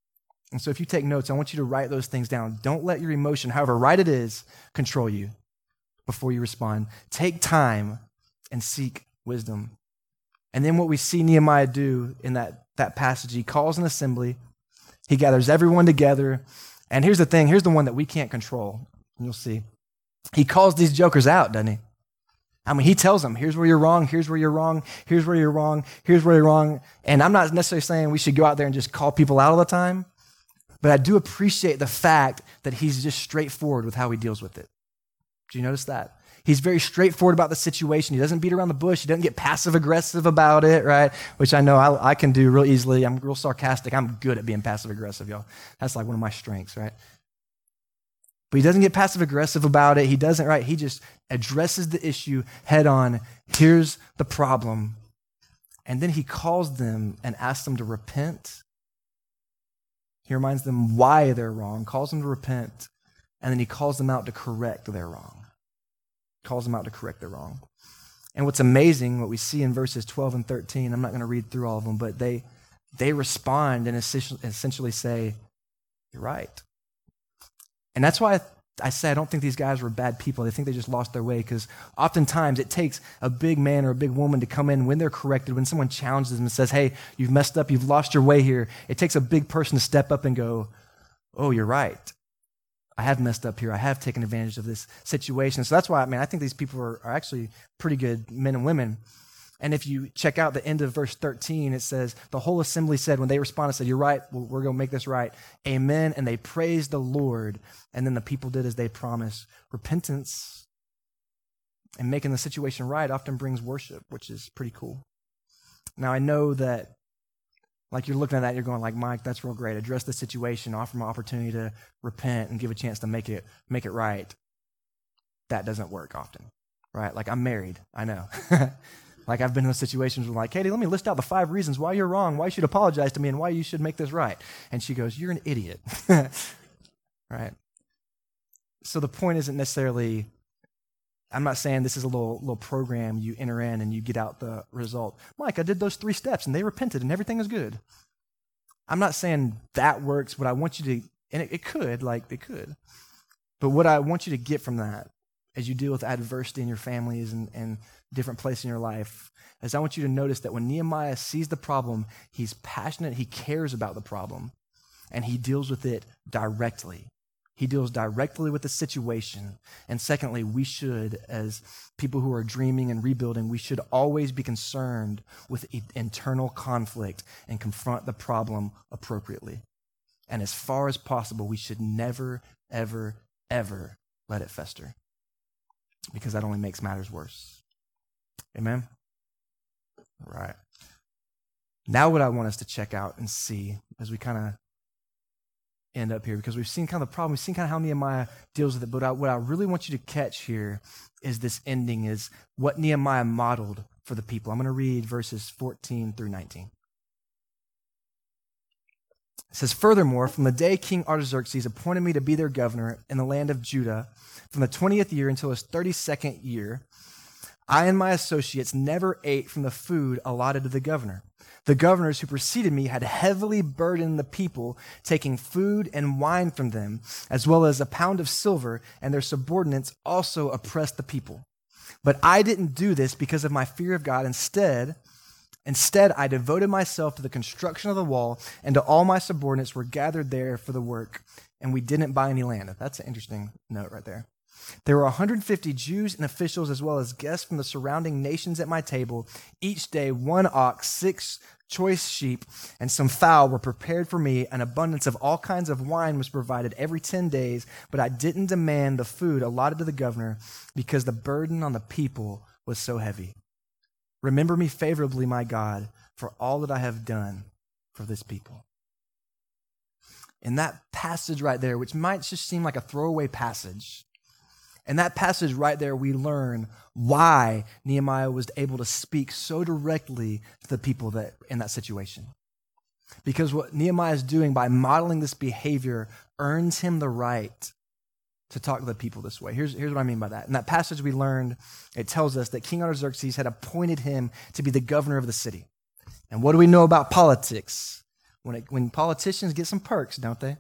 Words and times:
And 0.53 0.61
so, 0.61 0.71
if 0.71 0.79
you 0.79 0.87
take 0.87 1.05
notes, 1.05 1.29
I 1.29 1.33
want 1.33 1.53
you 1.53 1.57
to 1.57 1.65
write 1.65 1.91
those 1.91 2.07
things 2.07 2.29
down. 2.29 2.59
Don't 2.63 2.85
let 2.85 3.01
your 3.01 3.11
emotion, 3.11 3.51
however 3.51 3.77
right 3.77 3.99
it 3.99 4.09
is, 4.09 4.45
control 4.75 5.09
you 5.09 5.31
before 6.07 6.31
you 6.31 6.41
respond. 6.41 6.87
Take 7.11 7.41
time 7.41 7.99
and 8.53 8.63
seek 8.63 9.07
wisdom. 9.25 9.73
And 10.55 10.65
then 10.65 10.77
what 10.77 10.89
we 10.89 10.97
see 10.97 11.23
Nehemiah 11.23 11.67
do 11.67 12.17
in 12.23 12.35
that 12.35 12.63
that 12.77 12.97
passage. 12.97 13.33
He 13.33 13.43
calls 13.43 13.79
an 13.79 13.85
assembly, 13.85 14.37
he 15.09 15.17
gathers 15.17 15.49
everyone 15.49 15.87
together. 15.87 16.43
And 16.91 17.05
here's 17.05 17.19
the 17.19 17.27
thing 17.27 17.49
here's 17.49 17.63
the 17.63 17.71
one 17.71 17.87
that 17.87 17.95
we 17.95 18.05
can't 18.05 18.31
control. 18.31 18.81
You'll 19.19 19.33
see. 19.33 19.63
He 20.35 20.45
calls 20.45 20.75
these 20.75 20.93
jokers 20.93 21.27
out, 21.27 21.53
doesn't 21.53 21.67
he? 21.67 21.79
I 22.65 22.75
mean, 22.75 22.87
he 22.87 22.95
tells 22.95 23.23
them, 23.23 23.35
here's 23.35 23.57
where 23.57 23.67
you're 23.67 23.79
wrong, 23.79 24.07
here's 24.07 24.29
where 24.29 24.39
you're 24.39 24.51
wrong, 24.51 24.85
here's 25.07 25.27
where 25.27 25.35
you're 25.35 25.51
wrong, 25.51 25.85
here's 26.05 26.25
where 26.25 26.37
you're 26.37 26.45
wrong. 26.45 26.81
And 27.03 27.21
I'm 27.21 27.33
not 27.33 27.53
necessarily 27.53 27.81
saying 27.81 28.11
we 28.11 28.19
should 28.19 28.37
go 28.37 28.45
out 28.45 28.57
there 28.57 28.67
and 28.67 28.75
just 28.75 28.93
call 28.93 29.11
people 29.11 29.41
out 29.41 29.51
all 29.51 29.59
the 29.59 29.65
time, 29.65 30.07
but 30.81 30.93
I 30.93 30.97
do 30.97 31.17
appreciate 31.17 31.81
the 31.81 31.89
fact 31.89 32.43
that 32.63 32.75
he's 32.75 33.03
just 33.03 33.19
straightforward 33.19 33.85
with 33.85 33.97
how 33.97 34.13
he 34.13 34.17
deals 34.17 34.41
with 34.41 34.59
it. 34.59 34.69
Do 35.51 35.59
you 35.59 35.65
notice 35.65 35.85
that? 35.87 36.17
He's 36.45 36.61
very 36.61 36.81
straightforward 36.81 37.35
about 37.35 37.51
the 37.51 37.57
situation. 37.57 38.15
He 38.15 38.21
doesn't 38.21 38.41
beat 38.41 38.53
around 38.53 38.69
the 38.69 38.75
bush. 38.75 39.03
He 39.03 39.09
doesn't 39.09 39.23
get 39.23 39.37
passive 39.37 39.75
aggressive 39.75 40.27
about 40.27 40.65
it, 40.65 40.85
right? 40.85 41.13
Which 41.37 41.55
I 41.55 41.61
know 41.61 41.77
I, 41.77 42.11
I, 42.11 42.15
can 42.17 42.33
do 42.33 42.51
real 42.51 42.65
easily. 42.65 43.05
I'm 43.05 43.17
real 43.19 43.37
sarcastic. 43.37 43.95
I'm 43.95 44.19
good 44.21 44.39
at 44.39 44.47
being 44.47 44.61
passive 44.61 44.91
aggressive, 44.91 45.29
y'all. 45.29 45.45
That's 45.79 45.95
like 45.95 46.07
one 46.07 46.15
of 46.15 46.21
my 46.21 46.31
strengths, 46.31 46.77
right? 46.77 46.93
But 48.51 48.57
he 48.57 48.63
doesn't 48.63 48.81
get 48.81 48.93
passive 48.93 49.23
aggressive 49.23 49.65
about 49.65 49.99
it. 49.99 50.07
He 50.07 50.17
doesn't, 50.17 50.45
right? 50.45 50.65
He 50.65 50.75
just 50.75 51.01
addresses 51.31 51.91
the 51.91 52.07
issue 52.07 52.43
head 52.65 52.89
on. 52.89 53.21
Here's 53.47 53.99
the 54.17 54.25
problem. 54.25 54.97
And 55.87 56.01
then 56.01 56.11
he 56.11 56.25
calls 56.25 56.77
them 56.77 57.19
and 57.23 57.37
asks 57.37 57.65
them 57.65 57.77
to 57.77 57.85
repent. 57.85 58.63
He 60.25 60.35
reminds 60.35 60.65
them 60.65 60.97
why 60.97 61.33
they're 61.33 61.53
wrong, 61.53 61.85
calls 61.85 62.11
them 62.11 62.23
to 62.23 62.29
repent, 62.29 62.89
and 63.41 63.53
then 63.53 63.59
he 63.59 63.67
calls 63.67 63.99
them 63.99 64.11
out 64.11 64.27
to 64.27 64.33
correct 64.33 64.93
their 64.93 65.09
wrong 65.09 65.42
calls 66.45 66.65
them 66.65 66.75
out 66.75 66.85
to 66.85 66.91
correct 66.91 67.21
their 67.21 67.29
wrong. 67.29 67.61
And 68.35 68.47
what's 68.47 68.61
amazing, 68.61 69.21
what 69.21 69.29
we 69.29 69.37
see 69.37 69.63
in 69.63 69.75
verses 69.75 70.05
12 70.05 70.35
and 70.35 70.47
13, 70.47 70.93
I'm 70.93 71.03
not 71.03 71.11
going 71.11 71.21
to 71.21 71.27
read 71.27 71.51
through 71.51 71.69
all 71.69 71.79
of 71.79 71.85
them, 71.85 71.97
but 71.99 72.19
they, 72.19 72.45
they 72.97 73.13
respond 73.13 73.87
and 73.87 73.97
essentially 73.97 74.91
say, 74.91 75.35
You're 76.13 76.23
right. 76.23 76.63
And 77.95 78.03
that's 78.03 78.21
why 78.21 78.35
I, 78.35 78.41
I 78.83 78.91
say 78.91 79.11
I 79.11 79.15
don't 79.15 79.31
think 79.31 79.43
these 79.43 79.57
guys 79.57 79.83
were 79.83 79.91
bad 79.91 80.19
people. 80.19 80.45
They 80.45 80.51
think 80.51 80.65
they 80.65 80.73
just 80.73 80.89
lost 80.89 81.13
their 81.13 81.23
way 81.23 81.39
because 81.39 81.69
oftentimes 81.99 82.59
it 82.59 82.71
takes 82.71 83.03
a 83.21 83.29
big 83.29 83.59
man 83.59 83.85
or 83.85 83.91
a 83.91 83.95
big 83.95 84.11
woman 84.11 84.41
to 84.41 84.47
come 84.47 84.71
in 84.71 84.87
when 84.87 84.97
they're 84.97 85.11
corrected, 85.11 85.55
when 85.55 85.67
someone 85.67 85.91
challenges 85.91 86.33
them 86.33 86.45
and 86.45 86.53
says, 86.53 86.71
Hey, 86.71 86.93
you've 87.19 87.31
messed 87.31 87.59
up, 87.59 87.71
you've 87.71 87.89
lost 87.89 88.15
your 88.15 88.23
way 88.23 88.41
here. 88.41 88.69
It 88.89 88.97
takes 88.97 89.15
a 89.15 89.21
big 89.21 89.49
person 89.49 89.77
to 89.77 89.85
step 89.85 90.11
up 90.11 90.25
and 90.25 90.35
go, 90.35 90.69
Oh, 91.37 91.51
you're 91.51 91.67
right. 91.67 92.13
I 92.97 93.03
have 93.03 93.21
messed 93.21 93.47
up 93.47 93.61
here. 93.61 93.73
I 93.73 93.79
have 93.79 94.01
taken 94.01 94.23
advantage 94.23 94.59
of 94.59 94.65
this 94.65 94.87
situation. 95.05 95.65
So 95.65 95.75
that's 95.75 95.89
why, 95.89 96.03
I 96.03 96.07
mean, 96.07 96.21
I 96.21 96.27
think 96.27 96.41
these 96.41 96.53
people 96.53 96.81
are, 96.81 97.01
are 97.05 97.13
actually 97.13 97.49
pretty 97.79 97.97
good 97.97 98.31
men 98.31 98.55
and 98.55 98.65
women. 98.65 98.99
And 99.61 99.73
if 99.73 99.87
you 99.87 100.11
check 100.15 100.39
out 100.39 100.55
the 100.55 100.67
end 100.67 100.83
of 100.83 100.93
verse 100.93 101.15
13, 101.15 101.73
it 101.73 101.81
says, 101.81 102.17
The 102.33 102.41
whole 102.41 102.61
assembly 102.61 102.97
said, 102.97 103.21
when 103.21 103.29
they 103.29 103.39
responded, 103.39 103.75
said, 103.75 103.87
You're 103.87 103.97
right, 103.97 104.21
we're 104.33 104.63
going 104.63 104.75
to 104.75 104.79
make 104.79 104.91
this 104.91 105.07
right. 105.07 105.33
Amen. 105.67 106.13
And 106.17 106.27
they 106.27 106.37
praised 106.37 106.91
the 106.91 106.99
Lord. 106.99 107.61
And 107.95 108.05
then 108.05 108.15
the 108.15 108.21
people 108.21 108.51
did 108.51 108.67
as 108.67 108.75
they 108.75 108.89
promised. 108.89 109.47
Repentance 109.71 110.67
and 111.99 112.11
making 112.11 112.33
the 112.33 112.39
situation 112.39 112.89
right 112.89 113.11
often 113.11 113.37
brings 113.37 113.63
worship, 113.63 114.03
which 114.11 114.31
is 114.31 114.51
pretty 114.55 114.73
cool. 114.75 115.07
Now, 115.97 116.13
I 116.13 116.19
know 116.19 116.55
that 116.55 116.97
like 117.93 118.09
you're 118.09 118.17
looking 118.17 118.37
at 118.37 118.41
that, 118.41 118.55
you're 118.55 118.65
going 118.65 118.81
like, 118.81 118.97
Mike, 118.97 119.23
that's 119.23 119.45
real 119.45 119.55
great. 119.55 119.77
Address 119.77 120.05
the 120.05 120.13
situation, 120.13 120.75
offer 120.75 120.97
an 120.97 121.03
opportunity 121.03 121.53
to 121.53 121.73
repent 122.03 122.51
and 122.51 122.59
give 122.59 122.71
a 122.71 122.75
chance 122.75 122.99
to 123.01 123.07
make 123.07 123.29
it 123.29 123.45
make 123.69 123.85
it 123.85 123.91
right. 123.91 124.35
That 125.51 125.67
doesn't 125.67 125.91
work 125.91 126.15
often, 126.15 126.47
right? 126.95 127.15
Like 127.15 127.29
I'm 127.29 127.43
married, 127.43 127.79
I 127.95 128.07
know. 128.07 128.25
like 129.27 129.43
I've 129.43 129.53
been 129.53 129.65
in 129.65 129.69
those 129.69 129.79
situations 129.79 130.27
where 130.27 130.35
like, 130.35 130.51
Katie, 130.51 130.71
let 130.71 130.81
me 130.81 130.87
list 130.87 131.07
out 131.07 131.17
the 131.17 131.23
five 131.23 131.51
reasons 131.51 131.79
why 131.79 131.93
you're 131.93 132.09
wrong, 132.09 132.39
why 132.39 132.47
you 132.47 132.51
should 132.51 132.65
apologize 132.65 133.13
to 133.13 133.21
me, 133.21 133.29
and 133.29 133.39
why 133.39 133.51
you 133.51 133.63
should 133.63 133.81
make 133.81 133.97
this 133.97 134.11
right. 134.11 134.39
And 134.73 134.83
she 134.83 134.95
goes, 134.95 135.19
You're 135.19 135.31
an 135.31 135.41
idiot. 135.45 135.81
right? 137.31 137.53
So 138.85 139.01
the 139.01 139.09
point 139.09 139.39
isn't 139.39 139.57
necessarily 139.57 140.27
I'm 141.33 141.45
not 141.45 141.57
saying 141.57 141.83
this 141.83 141.97
is 141.97 142.05
a 142.05 142.09
little, 142.09 142.39
little 142.41 142.57
program 142.57 143.19
you 143.19 143.35
enter 143.39 143.61
in 143.61 143.81
and 143.81 143.93
you 143.93 144.01
get 144.01 144.17
out 144.17 144.41
the 144.41 144.65
result. 144.71 145.19
Mike, 145.39 145.59
I 145.59 145.63
did 145.63 145.81
those 145.81 145.97
three 145.97 146.13
steps 146.13 146.47
and 146.47 146.55
they 146.55 146.63
repented 146.63 147.03
and 147.03 147.11
everything 147.11 147.41
is 147.41 147.49
good. 147.49 147.79
I'm 148.89 148.99
not 148.99 149.15
saying 149.15 149.57
that 149.75 150.03
works. 150.03 150.39
What 150.39 150.49
I 150.49 150.53
want 150.53 150.79
you 150.79 150.85
to, 150.85 151.09
and 151.33 151.43
it, 151.43 151.53
it 151.53 151.65
could, 151.65 152.03
like 152.03 152.31
it 152.31 152.41
could, 152.41 152.77
but 153.61 153.71
what 153.71 153.87
I 153.87 154.01
want 154.01 154.27
you 154.27 154.33
to 154.33 154.43
get 154.43 154.61
from 154.61 154.77
that 154.77 155.09
as 155.55 155.69
you 155.69 155.75
deal 155.75 155.93
with 155.93 156.05
adversity 156.05 156.63
in 156.63 156.69
your 156.69 156.77
families 156.77 157.33
and, 157.33 157.49
and 157.55 157.79
different 158.13 158.39
places 158.41 158.65
in 158.65 158.71
your 158.71 158.79
life 158.79 159.31
is 159.63 159.75
I 159.75 159.79
want 159.79 159.97
you 159.97 160.03
to 160.03 160.09
notice 160.09 160.41
that 160.41 160.53
when 160.53 160.67
Nehemiah 160.67 161.17
sees 161.17 161.49
the 161.49 161.57
problem, 161.57 162.07
he's 162.31 162.55
passionate, 162.55 163.15
he 163.15 163.25
cares 163.25 163.73
about 163.73 163.95
the 163.95 164.01
problem, 164.01 164.53
and 165.11 165.25
he 165.25 165.39
deals 165.39 165.71
with 165.71 165.87
it 165.87 166.05
directly. 166.29 167.07
He 167.63 167.69
deals 167.69 167.93
directly 167.93 168.51
with 168.51 168.63
the 168.63 168.69
situation. 168.69 169.57
And 169.89 170.01
secondly, 170.01 170.43
we 170.43 170.65
should, 170.65 171.21
as 171.29 171.63
people 171.97 172.21
who 172.21 172.33
are 172.33 172.43
dreaming 172.43 172.91
and 172.91 173.05
rebuilding, 173.05 173.49
we 173.49 173.57
should 173.57 173.79
always 173.93 174.33
be 174.33 174.43
concerned 174.43 175.23
with 175.49 175.73
internal 175.95 176.49
conflict 176.49 177.23
and 177.47 177.61
confront 177.61 178.05
the 178.05 178.13
problem 178.13 178.73
appropriately. 178.91 179.63
And 180.29 180.43
as 180.43 180.53
far 180.53 180.89
as 180.89 180.97
possible, 180.97 181.47
we 181.47 181.57
should 181.57 181.81
never, 181.81 182.43
ever, 182.69 183.15
ever 183.49 183.97
let 184.29 184.43
it 184.43 184.51
fester 184.51 184.97
because 186.13 186.33
that 186.33 186.43
only 186.43 186.59
makes 186.59 186.83
matters 186.83 187.13
worse. 187.13 187.63
Amen? 188.59 188.89
All 190.27 190.33
right. 190.33 190.57
Now, 191.87 192.11
what 192.11 192.23
I 192.23 192.29
want 192.29 192.49
us 192.49 192.57
to 192.57 192.65
check 192.65 192.93
out 192.93 193.19
and 193.19 193.31
see 193.31 193.77
as 194.01 194.11
we 194.11 194.19
kind 194.19 194.37
of 194.37 194.55
end 195.95 196.13
up 196.13 196.25
here 196.25 196.37
because 196.37 196.57
we've 196.57 196.69
seen 196.69 196.87
kind 196.87 197.03
of 197.03 197.11
the 197.11 197.15
problem. 197.15 197.33
We've 197.33 197.39
seen 197.39 197.55
kind 197.55 197.65
of 197.65 197.71
how 197.71 197.79
Nehemiah 197.79 198.27
deals 198.55 198.75
with 198.75 198.83
it. 198.83 198.91
But 198.91 199.17
what 199.17 199.31
I 199.31 199.35
really 199.35 199.67
want 199.67 199.89
you 199.89 199.97
to 199.97 200.05
catch 200.05 200.43
here 200.43 200.81
is 201.23 201.39
this 201.39 201.61
ending, 201.67 202.05
is 202.05 202.31
what 202.57 202.79
Nehemiah 202.79 203.25
modeled 203.25 203.85
for 204.05 204.15
the 204.15 204.23
people. 204.23 204.53
I'm 204.53 204.59
going 204.59 204.67
to 204.67 204.73
read 204.73 205.07
verses 205.07 205.51
14 205.51 206.13
through 206.13 206.29
19. 206.29 206.71
It 209.51 209.57
says, 209.57 209.73
Furthermore, 209.73 210.29
from 210.29 210.45
the 210.45 210.53
day 210.53 210.77
King 210.77 211.05
Artaxerxes 211.07 211.67
appointed 211.67 212.01
me 212.01 212.13
to 212.15 212.21
be 212.21 212.35
their 212.35 212.49
governor 212.49 212.99
in 213.11 213.19
the 213.19 213.25
land 213.25 213.51
of 213.51 213.61
Judah, 213.61 214.09
from 214.51 214.63
the 214.63 214.69
20th 214.69 215.13
year 215.13 215.29
until 215.29 215.51
his 215.51 215.63
32nd 215.63 216.39
year, 216.43 216.83
I 217.69 217.87
and 217.87 217.97
my 217.97 218.11
associates 218.13 218.75
never 218.75 219.19
ate 219.25 219.49
from 219.49 219.63
the 219.63 219.71
food 219.71 220.21
allotted 220.25 220.65
to 220.65 220.69
the 220.69 220.81
governor 220.81 221.23
the 221.65 221.75
governors 221.75 222.21
who 222.21 222.27
preceded 222.27 222.73
me 222.73 222.87
had 222.87 223.03
heavily 223.03 223.63
burdened 223.63 224.19
the 224.19 224.25
people, 224.25 224.77
taking 225.05 225.37
food 225.37 225.89
and 225.93 226.21
wine 226.21 226.51
from 226.51 226.71
them, 226.71 227.01
as 227.31 227.47
well 227.47 227.65
as 227.65 227.81
a 227.81 227.87
pound 227.87 228.19
of 228.19 228.29
silver, 228.29 228.81
and 229.01 229.15
their 229.15 229.21
subordinates 229.21 229.95
also 230.05 230.51
oppressed 230.51 230.97
the 230.97 231.03
people. 231.03 231.45
But 232.03 232.19
I 232.23 232.43
didn't 232.43 232.75
do 232.75 232.95
this 232.95 233.15
because 233.15 233.45
of 233.45 233.53
my 233.53 233.65
fear 233.65 233.95
of 233.95 234.03
God. 234.03 234.27
Instead, 234.27 234.97
Instead, 235.65 236.11
I 236.17 236.27
devoted 236.27 236.67
myself 236.67 237.15
to 237.15 237.23
the 237.23 237.29
construction 237.29 237.89
of 237.89 237.95
the 237.95 238.03
wall, 238.03 238.41
and 238.65 238.75
to 238.75 238.81
all 238.81 239.05
my 239.05 239.21
subordinates 239.21 239.77
were 239.77 239.85
gathered 239.85 240.33
there 240.33 240.59
for 240.59 240.73
the 240.73 240.81
work, 240.81 241.23
and 241.61 241.73
we 241.73 241.81
didn't 241.81 242.15
buy 242.15 242.31
any 242.31 242.43
land. 242.43 242.75
That's 242.81 242.99
an 242.99 243.07
interesting 243.07 243.53
note 243.71 243.93
right 243.93 244.05
there. 244.05 244.27
There 244.85 244.97
were 244.97 245.05
150 245.05 245.73
Jews 245.73 246.15
and 246.15 246.25
officials, 246.25 246.71
as 246.71 246.83
well 246.83 246.99
as 246.99 247.13
guests 247.13 247.47
from 247.47 247.57
the 247.57 247.65
surrounding 247.65 248.23
nations 248.23 248.61
at 248.61 248.69
my 248.69 248.81
table. 248.81 249.27
Each 249.61 249.91
day, 249.91 250.13
one 250.13 250.49
ox, 250.53 250.91
six 250.91 251.39
choice 251.69 252.09
sheep, 252.09 252.45
and 252.79 252.91
some 252.91 253.09
fowl 253.09 253.49
were 253.49 253.59
prepared 253.59 254.09
for 254.09 254.19
me. 254.19 254.47
An 254.53 254.61
abundance 254.61 255.07
of 255.07 255.17
all 255.17 255.39
kinds 255.39 255.71
of 255.71 255.87
wine 255.87 256.19
was 256.19 256.29
provided 256.29 256.75
every 256.77 257.01
10 257.01 257.29
days, 257.31 257.67
but 257.91 257.99
I 257.99 258.09
didn't 258.09 258.47
demand 258.47 258.99
the 258.99 259.05
food 259.05 259.43
allotted 259.43 259.79
to 259.79 259.85
the 259.85 259.93
governor 259.93 260.39
because 260.77 261.05
the 261.05 261.13
burden 261.13 261.63
on 261.63 261.73
the 261.73 261.81
people 261.81 262.47
was 262.67 262.79
so 262.79 262.99
heavy. 262.99 263.35
Remember 264.23 264.57
me 264.57 264.69
favorably, 264.69 265.27
my 265.27 265.45
God, 265.45 265.89
for 266.17 266.33
all 266.39 266.61
that 266.61 266.71
I 266.71 266.79
have 266.79 267.05
done 267.05 267.45
for 267.95 268.05
this 268.05 268.23
people. 268.23 268.65
In 270.41 270.57
that 270.57 270.83
passage 270.93 271.41
right 271.41 271.61
there, 271.61 271.79
which 271.79 271.95
might 271.95 272.23
just 272.23 272.47
seem 272.47 272.63
like 272.63 272.77
a 272.77 272.81
throwaway 272.81 273.29
passage, 273.29 274.05
and 274.87 274.99
that 274.99 275.15
passage 275.15 275.53
right 275.53 275.79
there, 275.79 275.95
we 275.95 276.13
learn 276.13 276.67
why 276.95 277.65
Nehemiah 277.85 278.31
was 278.31 278.49
able 278.57 278.79
to 278.79 278.85
speak 278.85 279.31
so 279.31 279.65
directly 279.65 280.43
to 280.63 280.69
the 280.69 280.79
people 280.79 281.13
that 281.13 281.35
in 281.49 281.59
that 281.59 281.71
situation. 281.71 282.27
Because 283.25 283.55
what 283.55 283.75
Nehemiah 283.75 284.15
is 284.15 284.23
doing 284.23 284.53
by 284.53 284.69
modeling 284.69 285.21
this 285.21 285.35
behavior 285.35 286.09
earns 286.39 286.81
him 286.81 286.99
the 286.99 287.09
right 287.09 287.73
to 288.51 288.61
talk 288.61 288.81
to 288.81 288.85
the 288.85 288.95
people 288.95 289.23
this 289.23 289.41
way. 289.41 289.55
Here's, 289.55 289.73
here's 289.73 289.93
what 289.93 290.01
I 290.01 290.05
mean 290.05 290.19
by 290.19 290.29
that. 290.29 290.47
In 290.47 290.53
that 290.53 290.67
passage 290.67 291.01
we 291.01 291.13
learned, 291.13 291.57
it 291.97 292.07
tells 292.07 292.37
us 292.37 292.51
that 292.51 292.63
King 292.63 292.83
Artaxerxes 292.83 293.37
had 293.37 293.47
appointed 293.47 294.01
him 294.01 294.31
to 294.55 294.63
be 294.63 294.71
the 294.71 294.81
governor 294.81 295.17
of 295.17 295.27
the 295.27 295.33
city. 295.33 295.65
And 296.31 296.43
what 296.43 296.53
do 296.53 296.59
we 296.59 296.67
know 296.67 296.83
about 296.83 297.11
politics? 297.11 298.03
When, 298.43 298.57
it, 298.57 298.65
when 298.71 298.91
politicians 298.91 299.53
get 299.53 299.67
some 299.67 299.81
perks, 299.81 300.17
don't 300.17 300.41
they? 300.41 300.57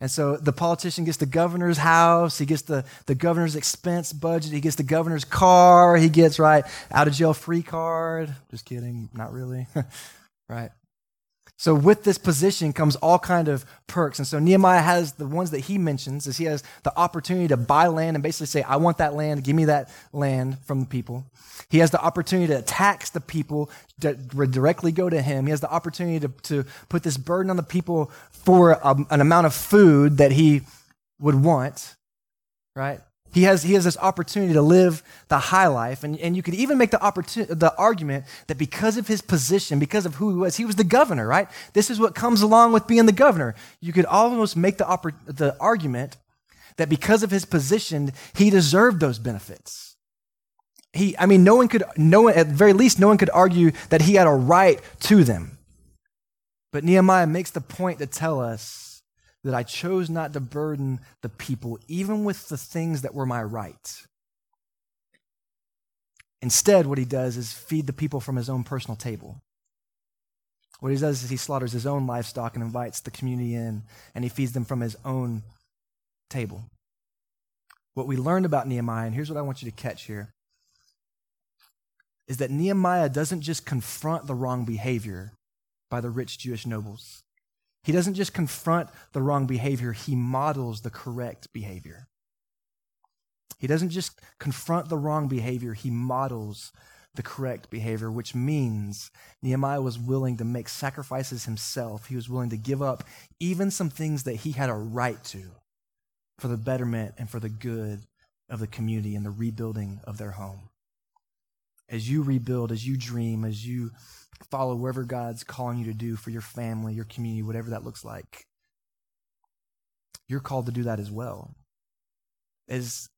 And 0.00 0.10
so 0.10 0.36
the 0.36 0.52
politician 0.52 1.04
gets 1.04 1.18
the 1.18 1.26
governor's 1.26 1.78
house, 1.78 2.38
he 2.38 2.46
gets 2.46 2.62
the, 2.62 2.84
the 3.06 3.14
governor's 3.14 3.56
expense 3.56 4.12
budget, 4.12 4.52
he 4.52 4.60
gets 4.60 4.76
the 4.76 4.82
governor's 4.82 5.24
car, 5.24 5.96
he 5.96 6.08
gets, 6.08 6.38
right, 6.38 6.64
out 6.90 7.06
of 7.06 7.14
jail 7.14 7.32
free 7.32 7.62
card. 7.62 8.34
Just 8.50 8.64
kidding, 8.64 9.08
not 9.14 9.32
really. 9.32 9.66
right? 10.48 10.70
So 11.56 11.74
with 11.74 12.02
this 12.02 12.18
position 12.18 12.72
comes 12.72 12.96
all 12.96 13.18
kind 13.18 13.48
of 13.48 13.64
perks. 13.86 14.18
And 14.18 14.26
so 14.26 14.38
Nehemiah 14.38 14.82
has 14.82 15.12
the 15.12 15.26
ones 15.26 15.52
that 15.52 15.60
he 15.60 15.78
mentions 15.78 16.26
is 16.26 16.36
he 16.36 16.44
has 16.44 16.64
the 16.82 16.96
opportunity 16.98 17.48
to 17.48 17.56
buy 17.56 17.86
land 17.86 18.16
and 18.16 18.22
basically 18.22 18.48
say, 18.48 18.62
I 18.62 18.76
want 18.76 18.98
that 18.98 19.14
land, 19.14 19.44
give 19.44 19.54
me 19.54 19.66
that 19.66 19.88
land 20.12 20.58
from 20.64 20.80
the 20.80 20.86
people. 20.86 21.24
He 21.70 21.78
has 21.78 21.92
the 21.92 22.02
opportunity 22.02 22.52
to 22.52 22.60
tax 22.62 23.10
the 23.10 23.20
people 23.20 23.70
that 23.98 24.28
directly 24.28 24.90
go 24.90 25.08
to 25.08 25.22
him. 25.22 25.46
He 25.46 25.50
has 25.50 25.60
the 25.60 25.70
opportunity 25.70 26.20
to, 26.20 26.28
to 26.42 26.64
put 26.88 27.04
this 27.04 27.16
burden 27.16 27.50
on 27.50 27.56
the 27.56 27.62
people 27.62 28.10
for 28.30 28.72
a, 28.72 28.96
an 29.10 29.20
amount 29.20 29.46
of 29.46 29.54
food 29.54 30.18
that 30.18 30.32
he 30.32 30.62
would 31.20 31.36
want, 31.36 31.94
right? 32.74 33.00
He 33.34 33.42
has, 33.42 33.64
he 33.64 33.74
has 33.74 33.82
this 33.82 33.98
opportunity 33.98 34.52
to 34.52 34.62
live 34.62 35.02
the 35.26 35.38
high 35.38 35.66
life. 35.66 36.04
And, 36.04 36.16
and 36.20 36.36
you 36.36 36.42
could 36.42 36.54
even 36.54 36.78
make 36.78 36.92
the, 36.92 37.02
opportunity, 37.02 37.52
the 37.52 37.76
argument 37.76 38.26
that 38.46 38.56
because 38.56 38.96
of 38.96 39.08
his 39.08 39.20
position, 39.20 39.80
because 39.80 40.06
of 40.06 40.14
who 40.14 40.30
he 40.30 40.36
was, 40.36 40.56
he 40.56 40.64
was 40.64 40.76
the 40.76 40.84
governor, 40.84 41.26
right? 41.26 41.48
This 41.72 41.90
is 41.90 41.98
what 41.98 42.14
comes 42.14 42.42
along 42.42 42.72
with 42.72 42.86
being 42.86 43.06
the 43.06 43.12
governor. 43.12 43.56
You 43.80 43.92
could 43.92 44.06
almost 44.06 44.56
make 44.56 44.78
the, 44.78 44.84
oppor- 44.84 45.18
the 45.26 45.56
argument 45.58 46.16
that 46.76 46.88
because 46.88 47.24
of 47.24 47.32
his 47.32 47.44
position, 47.44 48.12
he 48.36 48.50
deserved 48.50 49.00
those 49.00 49.18
benefits. 49.18 49.96
He, 50.92 51.18
I 51.18 51.26
mean, 51.26 51.42
no 51.42 51.56
one 51.56 51.66
could, 51.66 51.82
no 51.96 52.22
one, 52.22 52.34
at 52.34 52.50
the 52.50 52.54
very 52.54 52.72
least, 52.72 53.00
no 53.00 53.08
one 53.08 53.18
could 53.18 53.30
argue 53.30 53.72
that 53.88 54.02
he 54.02 54.14
had 54.14 54.28
a 54.28 54.30
right 54.30 54.80
to 55.00 55.24
them. 55.24 55.58
But 56.70 56.84
Nehemiah 56.84 57.26
makes 57.26 57.50
the 57.50 57.60
point 57.60 57.98
to 57.98 58.06
tell 58.06 58.40
us 58.40 58.83
that 59.44 59.54
I 59.54 59.62
chose 59.62 60.08
not 60.08 60.32
to 60.32 60.40
burden 60.40 61.00
the 61.22 61.28
people, 61.28 61.78
even 61.86 62.24
with 62.24 62.48
the 62.48 62.56
things 62.56 63.02
that 63.02 63.14
were 63.14 63.26
my 63.26 63.42
right. 63.42 64.02
Instead, 66.40 66.86
what 66.86 66.98
he 66.98 67.04
does 67.04 67.36
is 67.36 67.52
feed 67.52 67.86
the 67.86 67.92
people 67.92 68.20
from 68.20 68.36
his 68.36 68.48
own 68.48 68.64
personal 68.64 68.96
table. 68.96 69.40
What 70.80 70.92
he 70.92 70.98
does 70.98 71.22
is 71.22 71.30
he 71.30 71.36
slaughters 71.36 71.72
his 71.72 71.86
own 71.86 72.06
livestock 72.06 72.54
and 72.54 72.62
invites 72.62 73.00
the 73.00 73.10
community 73.10 73.54
in, 73.54 73.82
and 74.14 74.24
he 74.24 74.30
feeds 74.30 74.52
them 74.52 74.64
from 74.64 74.80
his 74.80 74.96
own 75.04 75.42
table. 76.28 76.64
What 77.94 78.06
we 78.06 78.16
learned 78.16 78.44
about 78.44 78.66
Nehemiah, 78.66 79.06
and 79.06 79.14
here's 79.14 79.30
what 79.30 79.38
I 79.38 79.42
want 79.42 79.62
you 79.62 79.70
to 79.70 79.76
catch 79.76 80.04
here, 80.04 80.30
is 82.26 82.38
that 82.38 82.50
Nehemiah 82.50 83.08
doesn't 83.08 83.42
just 83.42 83.66
confront 83.66 84.26
the 84.26 84.34
wrong 84.34 84.64
behavior 84.64 85.32
by 85.90 86.00
the 86.00 86.10
rich 86.10 86.38
Jewish 86.38 86.66
nobles. 86.66 87.23
He 87.84 87.92
doesn't 87.92 88.14
just 88.14 88.32
confront 88.32 88.88
the 89.12 89.22
wrong 89.22 89.46
behavior, 89.46 89.92
he 89.92 90.16
models 90.16 90.80
the 90.80 90.90
correct 90.90 91.52
behavior. 91.52 92.08
He 93.58 93.66
doesn't 93.66 93.90
just 93.90 94.20
confront 94.40 94.88
the 94.88 94.98
wrong 94.98 95.28
behavior, 95.28 95.74
he 95.74 95.90
models 95.90 96.72
the 97.14 97.22
correct 97.22 97.70
behavior, 97.70 98.10
which 98.10 98.34
means 98.34 99.10
Nehemiah 99.42 99.82
was 99.82 99.98
willing 99.98 100.38
to 100.38 100.44
make 100.44 100.68
sacrifices 100.68 101.44
himself. 101.44 102.06
He 102.06 102.16
was 102.16 102.28
willing 102.28 102.50
to 102.50 102.56
give 102.56 102.82
up 102.82 103.04
even 103.38 103.70
some 103.70 103.90
things 103.90 104.24
that 104.24 104.36
he 104.36 104.52
had 104.52 104.70
a 104.70 104.74
right 104.74 105.22
to 105.24 105.52
for 106.38 106.48
the 106.48 106.56
betterment 106.56 107.14
and 107.18 107.30
for 107.30 107.38
the 107.38 107.48
good 107.48 108.00
of 108.48 108.58
the 108.58 108.66
community 108.66 109.14
and 109.14 109.24
the 109.24 109.30
rebuilding 109.30 110.00
of 110.04 110.18
their 110.18 110.32
home. 110.32 110.70
As 111.94 112.10
you 112.10 112.24
rebuild, 112.24 112.72
as 112.72 112.84
you 112.84 112.96
dream, 112.96 113.44
as 113.44 113.64
you 113.64 113.92
follow 114.50 114.74
wherever 114.74 115.04
God's 115.04 115.44
calling 115.44 115.78
you 115.78 115.84
to 115.84 115.94
do 115.94 116.16
for 116.16 116.30
your 116.30 116.42
family, 116.42 116.92
your 116.92 117.04
community, 117.04 117.44
whatever 117.44 117.70
that 117.70 117.84
looks 117.84 118.04
like. 118.04 118.48
You're 120.26 120.40
called 120.40 120.66
to 120.66 120.72
do 120.72 120.82
that 120.82 120.98
as 120.98 121.12
well. 121.12 121.54
As, 122.68 123.08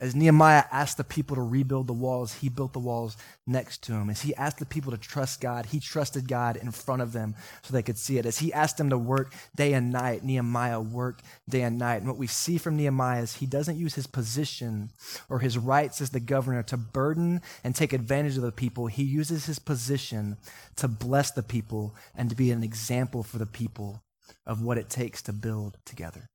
as 0.00 0.14
Nehemiah 0.14 0.64
asked 0.72 0.96
the 0.96 1.04
people 1.04 1.36
to 1.36 1.42
rebuild 1.42 1.86
the 1.86 1.92
walls, 1.92 2.32
he 2.34 2.48
built 2.48 2.72
the 2.72 2.78
walls 2.78 3.18
next 3.46 3.82
to 3.82 3.92
him. 3.92 4.08
As 4.08 4.22
he 4.22 4.34
asked 4.34 4.58
the 4.58 4.64
people 4.64 4.92
to 4.92 4.98
trust 4.98 5.42
God, 5.42 5.66
he 5.66 5.78
trusted 5.78 6.26
God 6.26 6.56
in 6.56 6.70
front 6.70 7.02
of 7.02 7.12
them 7.12 7.34
so 7.62 7.72
they 7.72 7.82
could 7.82 7.98
see 7.98 8.16
it. 8.16 8.24
As 8.24 8.38
he 8.38 8.50
asked 8.50 8.78
them 8.78 8.88
to 8.88 8.96
work 8.96 9.34
day 9.54 9.74
and 9.74 9.92
night, 9.92 10.24
Nehemiah 10.24 10.80
worked 10.80 11.22
day 11.50 11.60
and 11.62 11.78
night. 11.78 11.96
And 11.96 12.06
what 12.06 12.16
we 12.16 12.26
see 12.26 12.56
from 12.56 12.78
Nehemiah 12.78 13.22
is 13.22 13.36
he 13.36 13.46
doesn't 13.46 13.76
use 13.76 13.94
his 13.94 14.06
position 14.06 14.88
or 15.28 15.40
his 15.40 15.58
rights 15.58 16.00
as 16.00 16.10
the 16.10 16.20
governor 16.20 16.62
to 16.62 16.78
burden 16.78 17.42
and 17.62 17.74
take 17.74 17.92
advantage 17.92 18.38
of 18.38 18.42
the 18.42 18.52
people. 18.52 18.86
He 18.86 19.02
uses 19.02 19.44
his 19.44 19.58
position 19.58 20.38
to 20.76 20.88
bless 20.88 21.30
the 21.30 21.42
people 21.42 21.94
and 22.16 22.30
to 22.30 22.36
be 22.36 22.50
an 22.50 22.64
example 22.64 23.22
for 23.22 23.36
the 23.36 23.44
people 23.44 24.02
of 24.46 24.62
what 24.62 24.78
it 24.78 24.88
takes 24.88 25.20
to 25.22 25.32
build 25.34 25.76
together. 25.84 26.30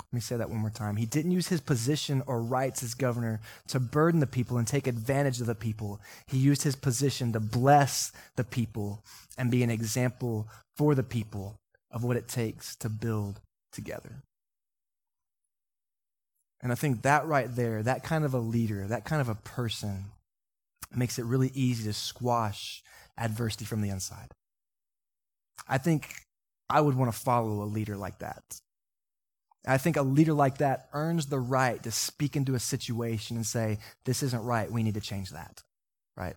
Let 0.00 0.12
me 0.16 0.20
say 0.20 0.36
that 0.36 0.50
one 0.50 0.58
more 0.58 0.70
time. 0.70 0.96
He 0.96 1.06
didn't 1.06 1.30
use 1.30 1.48
his 1.48 1.60
position 1.60 2.22
or 2.26 2.42
rights 2.42 2.82
as 2.82 2.94
governor 2.94 3.40
to 3.68 3.78
burden 3.78 4.20
the 4.20 4.26
people 4.26 4.58
and 4.58 4.66
take 4.66 4.86
advantage 4.86 5.40
of 5.40 5.46
the 5.46 5.54
people. 5.54 6.00
He 6.26 6.38
used 6.38 6.62
his 6.62 6.74
position 6.74 7.32
to 7.32 7.40
bless 7.40 8.10
the 8.36 8.44
people 8.44 9.04
and 9.38 9.50
be 9.50 9.62
an 9.62 9.70
example 9.70 10.48
for 10.76 10.94
the 10.94 11.02
people 11.02 11.56
of 11.90 12.02
what 12.02 12.16
it 12.16 12.28
takes 12.28 12.74
to 12.76 12.88
build 12.88 13.40
together. 13.72 14.22
And 16.62 16.72
I 16.72 16.74
think 16.74 17.02
that 17.02 17.26
right 17.26 17.54
there, 17.54 17.82
that 17.82 18.02
kind 18.02 18.24
of 18.24 18.34
a 18.34 18.38
leader, 18.38 18.86
that 18.86 19.04
kind 19.04 19.20
of 19.20 19.28
a 19.28 19.34
person, 19.34 20.06
makes 20.94 21.18
it 21.18 21.24
really 21.24 21.50
easy 21.54 21.84
to 21.84 21.92
squash 21.92 22.82
adversity 23.16 23.64
from 23.64 23.80
the 23.80 23.90
inside. 23.90 24.32
I 25.68 25.78
think 25.78 26.14
I 26.68 26.80
would 26.80 26.96
want 26.96 27.12
to 27.12 27.18
follow 27.18 27.62
a 27.62 27.64
leader 27.64 27.96
like 27.96 28.18
that. 28.18 28.42
I 29.66 29.78
think 29.78 29.96
a 29.96 30.02
leader 30.02 30.32
like 30.32 30.58
that 30.58 30.88
earns 30.92 31.26
the 31.26 31.38
right 31.38 31.82
to 31.82 31.90
speak 31.90 32.34
into 32.34 32.54
a 32.54 32.60
situation 32.60 33.36
and 33.36 33.46
say, 33.46 33.78
This 34.04 34.22
isn't 34.22 34.42
right. 34.42 34.70
We 34.70 34.82
need 34.82 34.94
to 34.94 35.00
change 35.00 35.30
that. 35.30 35.62
Right? 36.16 36.36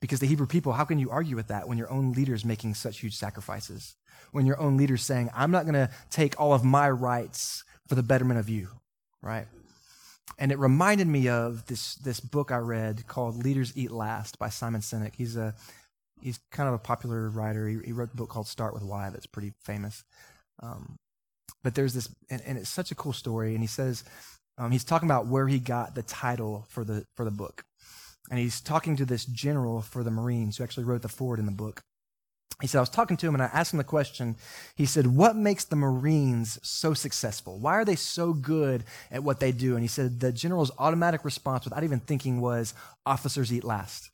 Because 0.00 0.20
the 0.20 0.26
Hebrew 0.26 0.46
people, 0.46 0.72
how 0.72 0.84
can 0.84 0.98
you 0.98 1.10
argue 1.10 1.36
with 1.36 1.48
that 1.48 1.68
when 1.68 1.78
your 1.78 1.90
own 1.90 2.12
leader 2.12 2.34
is 2.34 2.44
making 2.44 2.74
such 2.74 3.00
huge 3.00 3.16
sacrifices? 3.16 3.96
When 4.32 4.44
your 4.44 4.60
own 4.60 4.76
leader 4.76 4.94
is 4.94 5.02
saying, 5.02 5.30
I'm 5.34 5.50
not 5.50 5.64
going 5.64 5.74
to 5.74 5.90
take 6.10 6.38
all 6.38 6.52
of 6.52 6.64
my 6.64 6.90
rights 6.90 7.64
for 7.88 7.94
the 7.94 8.02
betterment 8.02 8.38
of 8.38 8.48
you. 8.48 8.68
Right? 9.22 9.46
And 10.38 10.52
it 10.52 10.58
reminded 10.58 11.06
me 11.06 11.28
of 11.28 11.66
this, 11.66 11.94
this 11.96 12.20
book 12.20 12.52
I 12.52 12.58
read 12.58 13.06
called 13.06 13.42
Leaders 13.42 13.72
Eat 13.74 13.90
Last 13.90 14.38
by 14.38 14.50
Simon 14.50 14.82
Sinek. 14.82 15.14
He's, 15.16 15.36
a, 15.36 15.54
he's 16.20 16.38
kind 16.50 16.68
of 16.68 16.74
a 16.74 16.78
popular 16.78 17.30
writer. 17.30 17.66
He, 17.66 17.78
he 17.86 17.92
wrote 17.92 18.12
a 18.12 18.16
book 18.16 18.28
called 18.28 18.46
Start 18.46 18.74
with 18.74 18.82
Why 18.82 19.08
that's 19.08 19.26
pretty 19.26 19.54
famous. 19.60 20.04
Um, 20.62 20.98
but 21.66 21.74
there's 21.74 21.94
this, 21.94 22.08
and, 22.30 22.40
and, 22.46 22.56
it's 22.56 22.70
such 22.70 22.92
a 22.92 22.94
cool 22.94 23.12
story. 23.12 23.52
And 23.52 23.60
he 23.60 23.66
says, 23.66 24.04
um, 24.56 24.70
he's 24.70 24.84
talking 24.84 25.08
about 25.08 25.26
where 25.26 25.48
he 25.48 25.58
got 25.58 25.96
the 25.96 26.04
title 26.04 26.64
for 26.68 26.84
the, 26.84 27.04
for 27.16 27.24
the 27.24 27.32
book. 27.32 27.64
And 28.30 28.38
he's 28.38 28.60
talking 28.60 28.94
to 28.94 29.04
this 29.04 29.24
general 29.24 29.82
for 29.82 30.04
the 30.04 30.12
Marines 30.12 30.56
who 30.56 30.62
actually 30.62 30.84
wrote 30.84 31.02
the 31.02 31.08
foreword 31.08 31.40
in 31.40 31.46
the 31.46 31.50
book. 31.50 31.80
He 32.60 32.68
said, 32.68 32.78
I 32.78 32.82
was 32.82 32.88
talking 32.88 33.16
to 33.16 33.26
him 33.26 33.34
and 33.34 33.42
I 33.42 33.46
asked 33.46 33.72
him 33.72 33.78
the 33.78 33.82
question. 33.84 34.36
He 34.76 34.86
said, 34.86 35.08
What 35.08 35.34
makes 35.34 35.64
the 35.64 35.74
Marines 35.74 36.60
so 36.62 36.94
successful? 36.94 37.58
Why 37.58 37.72
are 37.72 37.84
they 37.84 37.96
so 37.96 38.32
good 38.32 38.84
at 39.10 39.24
what 39.24 39.40
they 39.40 39.50
do? 39.50 39.74
And 39.74 39.82
he 39.82 39.88
said, 39.88 40.20
The 40.20 40.30
general's 40.30 40.70
automatic 40.78 41.24
response, 41.24 41.64
without 41.64 41.82
even 41.82 41.98
thinking, 41.98 42.40
was 42.40 42.74
officers 43.04 43.52
eat 43.52 43.64
last. 43.64 44.12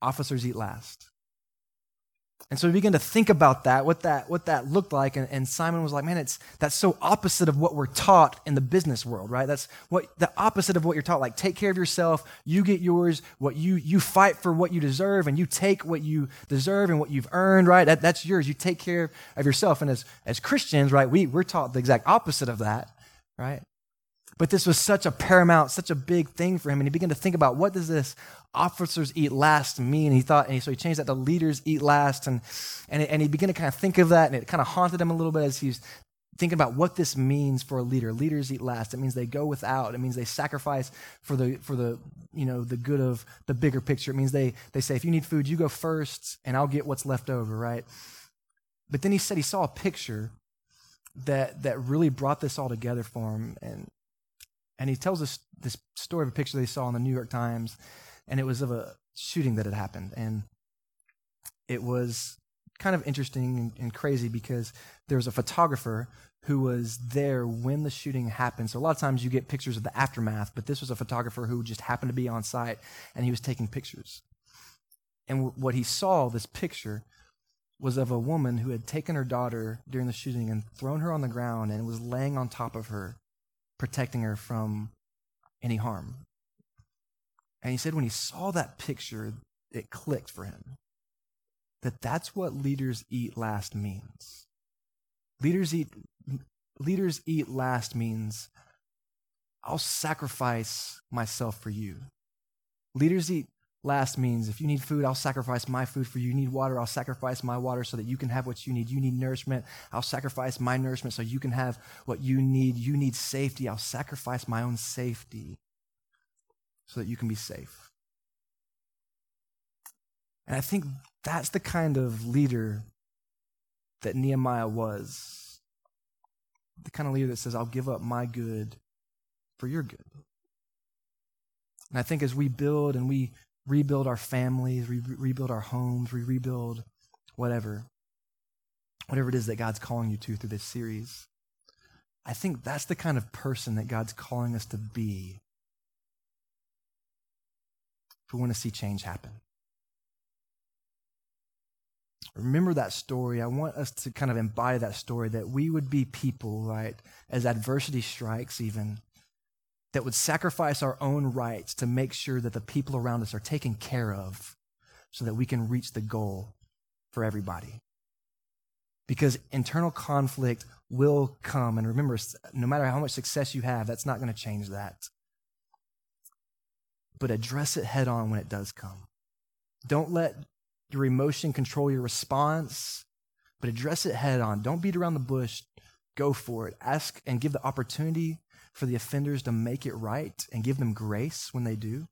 Officers 0.00 0.46
eat 0.46 0.54
last. 0.54 1.09
And 2.50 2.58
so 2.58 2.66
we 2.66 2.72
began 2.72 2.92
to 2.92 2.98
think 2.98 3.28
about 3.28 3.62
that, 3.62 3.86
what 3.86 4.00
that, 4.00 4.28
what 4.28 4.46
that 4.46 4.66
looked 4.66 4.92
like. 4.92 5.14
And, 5.16 5.28
and, 5.30 5.46
Simon 5.46 5.84
was 5.84 5.92
like, 5.92 6.04
man, 6.04 6.16
it's, 6.16 6.40
that's 6.58 6.74
so 6.74 6.96
opposite 7.00 7.48
of 7.48 7.56
what 7.56 7.76
we're 7.76 7.86
taught 7.86 8.40
in 8.44 8.56
the 8.56 8.60
business 8.60 9.06
world, 9.06 9.30
right? 9.30 9.46
That's 9.46 9.68
what, 9.88 10.06
the 10.18 10.32
opposite 10.36 10.76
of 10.76 10.84
what 10.84 10.94
you're 10.94 11.02
taught. 11.02 11.20
Like, 11.20 11.36
take 11.36 11.54
care 11.54 11.70
of 11.70 11.76
yourself. 11.76 12.24
You 12.44 12.64
get 12.64 12.80
yours. 12.80 13.22
What 13.38 13.54
you, 13.54 13.76
you 13.76 14.00
fight 14.00 14.36
for 14.36 14.52
what 14.52 14.72
you 14.72 14.80
deserve 14.80 15.28
and 15.28 15.38
you 15.38 15.46
take 15.46 15.84
what 15.84 16.02
you 16.02 16.28
deserve 16.48 16.90
and 16.90 16.98
what 16.98 17.10
you've 17.12 17.28
earned, 17.30 17.68
right? 17.68 17.84
That, 17.84 18.00
that's 18.00 18.26
yours. 18.26 18.48
You 18.48 18.54
take 18.54 18.80
care 18.80 19.12
of 19.36 19.46
yourself. 19.46 19.80
And 19.80 19.88
as, 19.88 20.04
as 20.26 20.40
Christians, 20.40 20.90
right, 20.90 21.08
we, 21.08 21.28
we're 21.28 21.44
taught 21.44 21.72
the 21.72 21.78
exact 21.78 22.08
opposite 22.08 22.48
of 22.48 22.58
that, 22.58 22.90
right? 23.38 23.62
But 24.40 24.48
this 24.48 24.64
was 24.64 24.78
such 24.78 25.04
a 25.04 25.10
paramount, 25.10 25.70
such 25.70 25.90
a 25.90 25.94
big 25.94 26.30
thing 26.30 26.56
for 26.56 26.70
him. 26.70 26.80
And 26.80 26.86
he 26.86 26.90
began 26.90 27.10
to 27.10 27.14
think 27.14 27.34
about 27.34 27.56
what 27.56 27.74
does 27.74 27.88
this 27.88 28.16
officers 28.54 29.12
eat 29.14 29.32
last 29.32 29.78
mean? 29.78 30.06
And 30.06 30.14
he 30.16 30.22
thought, 30.22 30.48
and 30.48 30.62
so 30.62 30.70
he 30.70 30.78
changed 30.78 30.98
that 30.98 31.04
to 31.08 31.12
leaders 31.12 31.60
eat 31.66 31.82
last. 31.82 32.26
And, 32.26 32.40
and, 32.88 33.02
and 33.02 33.20
he 33.20 33.28
began 33.28 33.48
to 33.48 33.52
kind 33.52 33.68
of 33.68 33.74
think 33.74 33.98
of 33.98 34.08
that, 34.08 34.28
and 34.28 34.34
it 34.34 34.46
kind 34.46 34.62
of 34.62 34.66
haunted 34.68 34.98
him 34.98 35.10
a 35.10 35.14
little 35.14 35.30
bit 35.30 35.42
as 35.42 35.58
he 35.58 35.66
was 35.66 35.82
thinking 36.38 36.54
about 36.54 36.72
what 36.72 36.96
this 36.96 37.18
means 37.18 37.62
for 37.62 37.76
a 37.76 37.82
leader. 37.82 38.14
Leaders 38.14 38.50
eat 38.50 38.62
last. 38.62 38.94
It 38.94 38.96
means 38.96 39.12
they 39.12 39.26
go 39.26 39.44
without. 39.44 39.94
It 39.94 39.98
means 39.98 40.16
they 40.16 40.24
sacrifice 40.24 40.90
for 41.20 41.36
the 41.36 41.56
for 41.56 41.76
the 41.76 41.98
you 42.32 42.46
know 42.46 42.64
the 42.64 42.78
good 42.78 43.00
of 43.02 43.26
the 43.44 43.52
bigger 43.52 43.82
picture. 43.82 44.10
It 44.10 44.14
means 44.14 44.32
they 44.32 44.54
they 44.72 44.80
say 44.80 44.96
if 44.96 45.04
you 45.04 45.10
need 45.10 45.26
food, 45.26 45.48
you 45.48 45.58
go 45.58 45.68
first, 45.68 46.38
and 46.46 46.56
I'll 46.56 46.66
get 46.66 46.86
what's 46.86 47.04
left 47.04 47.28
over, 47.28 47.54
right? 47.54 47.84
But 48.88 49.02
then 49.02 49.12
he 49.12 49.18
said 49.18 49.36
he 49.36 49.42
saw 49.42 49.64
a 49.64 49.68
picture 49.68 50.30
that 51.26 51.64
that 51.64 51.78
really 51.78 52.08
brought 52.08 52.40
this 52.40 52.58
all 52.58 52.70
together 52.70 53.02
for 53.02 53.32
him, 53.32 53.58
and 53.60 53.86
and 54.80 54.90
he 54.90 54.96
tells 54.96 55.22
us 55.22 55.38
this 55.60 55.76
story 55.94 56.24
of 56.24 56.30
a 56.30 56.32
picture 56.32 56.58
they 56.58 56.66
saw 56.66 56.88
in 56.88 56.94
the 56.94 57.00
New 57.00 57.12
York 57.12 57.30
Times, 57.30 57.76
and 58.26 58.40
it 58.40 58.44
was 58.44 58.62
of 58.62 58.72
a 58.72 58.94
shooting 59.14 59.54
that 59.56 59.66
had 59.66 59.74
happened. 59.74 60.14
And 60.16 60.42
it 61.68 61.82
was 61.82 62.38
kind 62.78 62.96
of 62.96 63.06
interesting 63.06 63.58
and, 63.58 63.72
and 63.78 63.94
crazy 63.94 64.28
because 64.28 64.72
there 65.06 65.18
was 65.18 65.26
a 65.26 65.32
photographer 65.32 66.08
who 66.44 66.60
was 66.60 66.96
there 66.96 67.46
when 67.46 67.82
the 67.82 67.90
shooting 67.90 68.28
happened. 68.28 68.70
So 68.70 68.78
a 68.78 68.80
lot 68.80 68.92
of 68.92 68.98
times 68.98 69.22
you 69.22 69.28
get 69.28 69.48
pictures 69.48 69.76
of 69.76 69.82
the 69.82 69.96
aftermath, 69.96 70.52
but 70.54 70.64
this 70.66 70.80
was 70.80 70.90
a 70.90 70.96
photographer 70.96 71.46
who 71.46 71.62
just 71.62 71.82
happened 71.82 72.08
to 72.08 72.14
be 72.14 72.28
on 72.28 72.42
site 72.42 72.78
and 73.14 73.24
he 73.24 73.30
was 73.30 73.40
taking 73.40 73.68
pictures. 73.68 74.22
And 75.28 75.54
what 75.56 75.74
he 75.74 75.82
saw, 75.82 76.28
this 76.30 76.46
picture, 76.46 77.04
was 77.78 77.98
of 77.98 78.10
a 78.10 78.18
woman 78.18 78.58
who 78.58 78.70
had 78.70 78.86
taken 78.86 79.14
her 79.14 79.24
daughter 79.24 79.80
during 79.88 80.06
the 80.06 80.12
shooting 80.12 80.50
and 80.50 80.64
thrown 80.76 81.00
her 81.00 81.12
on 81.12 81.20
the 81.20 81.28
ground 81.28 81.70
and 81.70 81.86
was 81.86 82.00
laying 82.00 82.38
on 82.38 82.48
top 82.48 82.74
of 82.74 82.88
her, 82.88 83.16
protecting 83.80 84.20
her 84.20 84.36
from 84.36 84.90
any 85.62 85.76
harm. 85.76 86.14
And 87.62 87.72
he 87.72 87.78
said 87.78 87.94
when 87.94 88.04
he 88.04 88.10
saw 88.10 88.50
that 88.50 88.76
picture, 88.76 89.32
it 89.72 89.88
clicked 89.88 90.30
for 90.30 90.44
him 90.44 90.76
that 91.80 92.02
that's 92.02 92.36
what 92.36 92.52
leaders 92.52 93.04
eat 93.08 93.38
last 93.38 93.74
means. 93.74 94.46
Leaders 95.40 95.74
eat 95.74 95.88
leaders 96.78 97.22
eat 97.24 97.48
last 97.48 97.94
means 97.94 98.50
I'll 99.64 99.78
sacrifice 99.78 101.00
myself 101.10 101.58
for 101.58 101.70
you. 101.70 101.96
Leaders 102.94 103.32
eat 103.32 103.46
last 103.82 104.18
means 104.18 104.48
if 104.48 104.60
you 104.60 104.66
need 104.66 104.82
food, 104.82 105.04
I'll 105.04 105.14
sacrifice 105.14 105.68
my 105.68 105.84
food 105.84 106.06
for 106.06 106.18
you. 106.18 106.28
You 106.28 106.34
need 106.34 106.52
water, 106.52 106.78
I'll 106.78 106.86
sacrifice 106.86 107.42
my 107.42 107.56
water 107.56 107.84
so 107.84 107.96
that 107.96 108.06
you 108.06 108.16
can 108.16 108.28
have 108.28 108.46
what 108.46 108.66
you 108.66 108.72
need. 108.72 108.90
You 108.90 109.00
need 109.00 109.14
nourishment, 109.14 109.64
I'll 109.92 110.02
sacrifice 110.02 110.60
my 110.60 110.76
nourishment 110.76 111.14
so 111.14 111.22
you 111.22 111.40
can 111.40 111.52
have 111.52 111.78
what 112.04 112.20
you 112.20 112.40
need. 112.40 112.76
You 112.76 112.96
need 112.96 113.16
safety, 113.16 113.68
I'll 113.68 113.78
sacrifice 113.78 114.46
my 114.46 114.62
own 114.62 114.76
safety 114.76 115.58
so 116.86 117.00
that 117.00 117.06
you 117.06 117.16
can 117.16 117.28
be 117.28 117.34
safe. 117.34 117.90
And 120.46 120.56
I 120.56 120.60
think 120.60 120.84
that's 121.22 121.50
the 121.50 121.60
kind 121.60 121.96
of 121.96 122.26
leader 122.26 122.82
that 124.02 124.16
Nehemiah 124.16 124.66
was. 124.66 125.60
The 126.82 126.90
kind 126.90 127.06
of 127.06 127.14
leader 127.14 127.28
that 127.28 127.36
says, 127.36 127.54
I'll 127.54 127.66
give 127.66 127.88
up 127.88 128.00
my 128.00 128.26
good 128.26 128.76
for 129.58 129.68
your 129.68 129.82
good. 129.82 130.04
And 131.90 131.98
I 131.98 132.02
think 132.02 132.22
as 132.22 132.34
we 132.34 132.48
build 132.48 132.96
and 132.96 133.08
we 133.08 133.30
rebuild 133.70 134.06
our 134.06 134.16
families, 134.16 134.88
we 134.88 135.00
rebuild 135.00 135.50
our 135.50 135.60
homes, 135.60 136.12
we 136.12 136.22
rebuild 136.22 136.84
whatever, 137.36 137.84
whatever 139.08 139.28
it 139.28 139.34
is 139.34 139.46
that 139.46 139.56
God's 139.56 139.78
calling 139.78 140.10
you 140.10 140.16
to 140.18 140.36
through 140.36 140.48
this 140.48 140.62
series, 140.62 141.26
I 142.26 142.34
think 142.34 142.62
that's 142.62 142.84
the 142.84 142.96
kind 142.96 143.16
of 143.16 143.32
person 143.32 143.76
that 143.76 143.88
God's 143.88 144.12
calling 144.12 144.54
us 144.54 144.66
to 144.66 144.76
be 144.76 145.40
if 148.26 148.34
we 148.34 148.40
want 148.40 148.52
to 148.52 148.58
see 148.58 148.70
change 148.70 149.02
happen 149.02 149.32
remember 152.34 152.74
that 152.74 152.92
story. 152.92 153.40
I 153.42 153.46
want 153.46 153.76
us 153.76 153.90
to 153.90 154.10
kind 154.10 154.30
of 154.30 154.36
embody 154.36 154.78
that 154.78 154.94
story 154.94 155.28
that 155.30 155.48
we 155.48 155.70
would 155.70 155.90
be 155.90 156.04
people, 156.04 156.62
right, 156.62 156.94
as 157.28 157.46
adversity 157.46 158.00
strikes, 158.00 158.60
even, 158.60 158.98
that 159.92 160.04
would 160.04 160.14
sacrifice 160.14 160.82
our 160.82 160.96
own 161.00 161.32
rights 161.32 161.74
to 161.74 161.86
make 161.86 162.12
sure 162.12 162.40
that 162.40 162.52
the 162.52 162.60
people 162.60 162.96
around 162.96 163.22
us 163.22 163.34
are 163.34 163.40
taken 163.40 163.74
care 163.74 164.14
of 164.14 164.56
so 165.10 165.24
that 165.24 165.34
we 165.34 165.46
can 165.46 165.68
reach 165.68 165.92
the 165.92 166.00
goal 166.00 166.54
for 167.12 167.24
everybody. 167.24 167.80
Because 169.08 169.38
internal 169.50 169.90
conflict 169.90 170.64
will 170.88 171.36
come. 171.42 171.78
And 171.78 171.86
remember, 171.86 172.16
no 172.52 172.66
matter 172.66 172.84
how 172.84 173.00
much 173.00 173.10
success 173.10 173.54
you 173.54 173.62
have, 173.62 173.86
that's 173.86 174.06
not 174.06 174.20
going 174.20 174.32
to 174.32 174.38
change 174.38 174.68
that. 174.68 175.08
But 177.18 177.32
address 177.32 177.76
it 177.76 177.84
head 177.84 178.06
on 178.06 178.30
when 178.30 178.38
it 178.38 178.48
does 178.48 178.70
come. 178.70 179.08
Don't 179.86 180.12
let 180.12 180.36
your 180.90 181.04
emotion 181.04 181.52
control 181.52 181.90
your 181.90 182.02
response, 182.02 183.04
but 183.60 183.68
address 183.68 184.06
it 184.06 184.14
head 184.14 184.40
on. 184.40 184.62
Don't 184.62 184.82
beat 184.82 184.96
around 184.96 185.14
the 185.14 185.20
bush. 185.20 185.62
Go 186.16 186.32
for 186.32 186.68
it. 186.68 186.76
Ask 186.80 187.22
and 187.26 187.40
give 187.40 187.52
the 187.52 187.64
opportunity 187.64 188.38
for 188.72 188.86
the 188.86 188.94
offenders 188.94 189.42
to 189.42 189.52
make 189.52 189.86
it 189.86 189.94
right 189.94 190.46
and 190.52 190.64
give 190.64 190.78
them 190.78 190.92
grace 190.92 191.52
when 191.52 191.64
they 191.64 191.76
do 191.76 192.08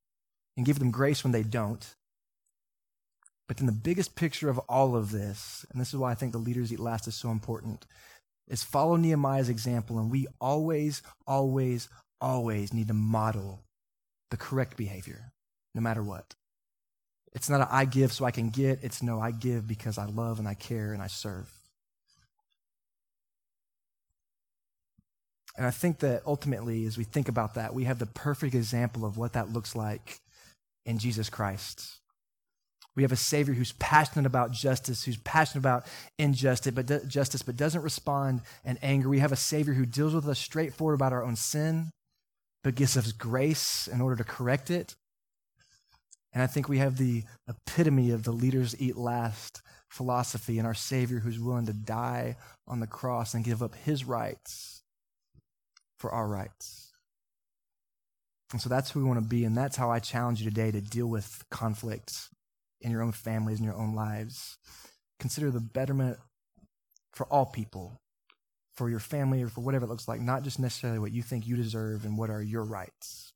and 0.57 0.67
give 0.67 0.79
them 0.79 0.91
grace 0.91 1.23
when 1.23 1.33
they 1.33 1.43
don't. 1.43 1.95
But 3.47 3.57
then 3.57 3.67
the 3.67 3.73
biggest 3.73 4.15
picture 4.15 4.51
of 4.51 4.59
all 4.69 4.95
of 4.95 5.11
this, 5.11 5.65
and 5.71 5.81
this 5.81 5.89
is 5.89 5.97
why 5.97 6.11
I 6.11 6.15
think 6.15 6.33
the 6.33 6.39
leaders 6.39 6.73
eat 6.73 6.81
last 6.81 7.09
is 7.09 7.15
so 7.15 7.31
important, 7.31 7.87
is 8.47 8.63
follow 8.63 8.97
Nehemiah's 8.97 9.49
example. 9.49 9.99
And 9.99 10.11
we 10.11 10.27
always, 10.41 11.03
always, 11.27 11.89
always 12.21 12.75
need 12.75 12.89
to 12.89 12.95
model 12.95 13.65
the 14.31 14.37
correct 14.37 14.77
behavior, 14.77 15.33
no 15.75 15.81
matter 15.81 16.03
what. 16.03 16.35
It's 17.33 17.49
not 17.49 17.61
a 17.61 17.75
I 17.75 17.85
give 17.85 18.13
so 18.13 18.25
I 18.25 18.31
can 18.31 18.51
get. 18.51 18.81
It's 18.83 19.03
no, 19.03 19.21
I 19.21 19.31
give 19.31 19.67
because 19.67 19.97
I 19.97 20.07
love 20.07 20.39
and 20.39 20.49
I 20.49 20.55
care 20.55 20.93
and 20.93 21.03
I 21.03 21.07
serve. 21.07 21.51
And 25.59 25.67
I 25.67 25.73
think 25.73 25.99
that 25.99 26.23
ultimately, 26.25 26.87
as 26.87 26.97
we 26.97 27.03
think 27.03 27.29
about 27.29 27.55
that, 27.55 27.75
we 27.75 27.83
have 27.83 27.99
the 27.99 28.07
perfect 28.07 28.55
example 28.55 29.05
of 29.05 29.19
what 29.19 29.33
that 29.33 29.53
looks 29.53 29.75
like 29.75 30.21
in 30.87 30.99
Jesus 30.99 31.29
Christ. 31.29 31.99
We 32.95 33.03
have 33.03 33.11
a 33.11 33.17
Savior 33.17 33.55
who's 33.55 33.73
passionate 33.73 34.25
about 34.25 34.53
justice, 34.53 35.03
who's 35.03 35.17
passionate 35.17 35.61
about 35.61 35.87
injustice, 36.17 36.73
but 36.73 36.87
do, 36.87 37.01
justice, 37.09 37.43
but 37.43 37.57
doesn't 37.57 37.83
respond 37.83 38.43
in 38.65 38.79
anger. 38.83 39.09
We 39.09 39.19
have 39.19 39.33
a 39.33 39.37
Savior 39.37 39.75
who 39.75 39.85
deals 39.85 40.15
with 40.15 40.29
us 40.29 40.39
straightforward 40.39 40.95
about 40.95 41.13
our 41.13 41.25
own 41.25 41.35
sin, 41.35 41.91
but 42.63 42.77
gives 42.77 42.97
us 42.97 43.11
grace 43.11 43.89
in 43.89 44.01
order 44.01 44.15
to 44.15 44.25
correct 44.25 44.71
it. 44.71 44.95
And 46.33 46.41
I 46.41 46.47
think 46.47 46.69
we 46.69 46.79
have 46.79 46.99
the 46.99 47.25
epitome 47.49 48.13
of 48.13 48.23
the 48.23 48.33
leaders 48.33 48.81
eat 48.81 48.97
last 48.97 49.61
philosophy 49.89 50.61
in 50.61 50.67
our 50.67 50.75
Savior 50.75 51.19
who's 51.19 51.41
willing 51.41 51.67
to 51.67 51.73
die 51.73 52.37
on 52.69 52.79
the 52.79 52.87
cross 52.87 53.35
and 53.35 53.45
give 53.45 53.61
up 53.61 53.75
his 53.75 54.05
rights 54.05 54.79
for 55.99 56.11
our 56.11 56.27
rights. 56.27 56.93
And 58.53 58.61
so 58.61 58.69
that's 58.69 58.91
who 58.91 59.01
we 59.01 59.07
want 59.07 59.21
to 59.21 59.29
be. 59.29 59.45
And 59.45 59.57
that's 59.57 59.77
how 59.77 59.91
I 59.91 59.99
challenge 59.99 60.41
you 60.41 60.49
today 60.49 60.71
to 60.71 60.81
deal 60.81 61.07
with 61.07 61.45
conflict 61.51 62.29
in 62.81 62.91
your 62.91 63.03
own 63.03 63.13
families 63.13 63.59
and 63.59 63.67
your 63.67 63.77
own 63.77 63.95
lives. 63.95 64.57
Consider 65.21 65.51
the 65.51 65.61
betterment 65.61 66.19
for 67.13 67.27
all 67.27 67.47
people, 67.47 68.01
for 68.75 68.89
your 68.89 69.01
family, 69.01 69.43
or 69.43 69.49
for 69.49 69.61
whatever 69.61 69.85
it 69.85 69.89
looks 69.89 70.09
like, 70.09 70.21
not 70.21 70.45
just 70.45 70.59
necessarily 70.59 70.99
what 70.99 71.13
you 71.13 71.23
think 71.23 71.47
you 71.47 71.57
deserve 71.57 72.05
and 72.05 72.17
what 72.17 72.31
are 72.31 72.43
your 72.43 72.65
rights. 72.65 73.33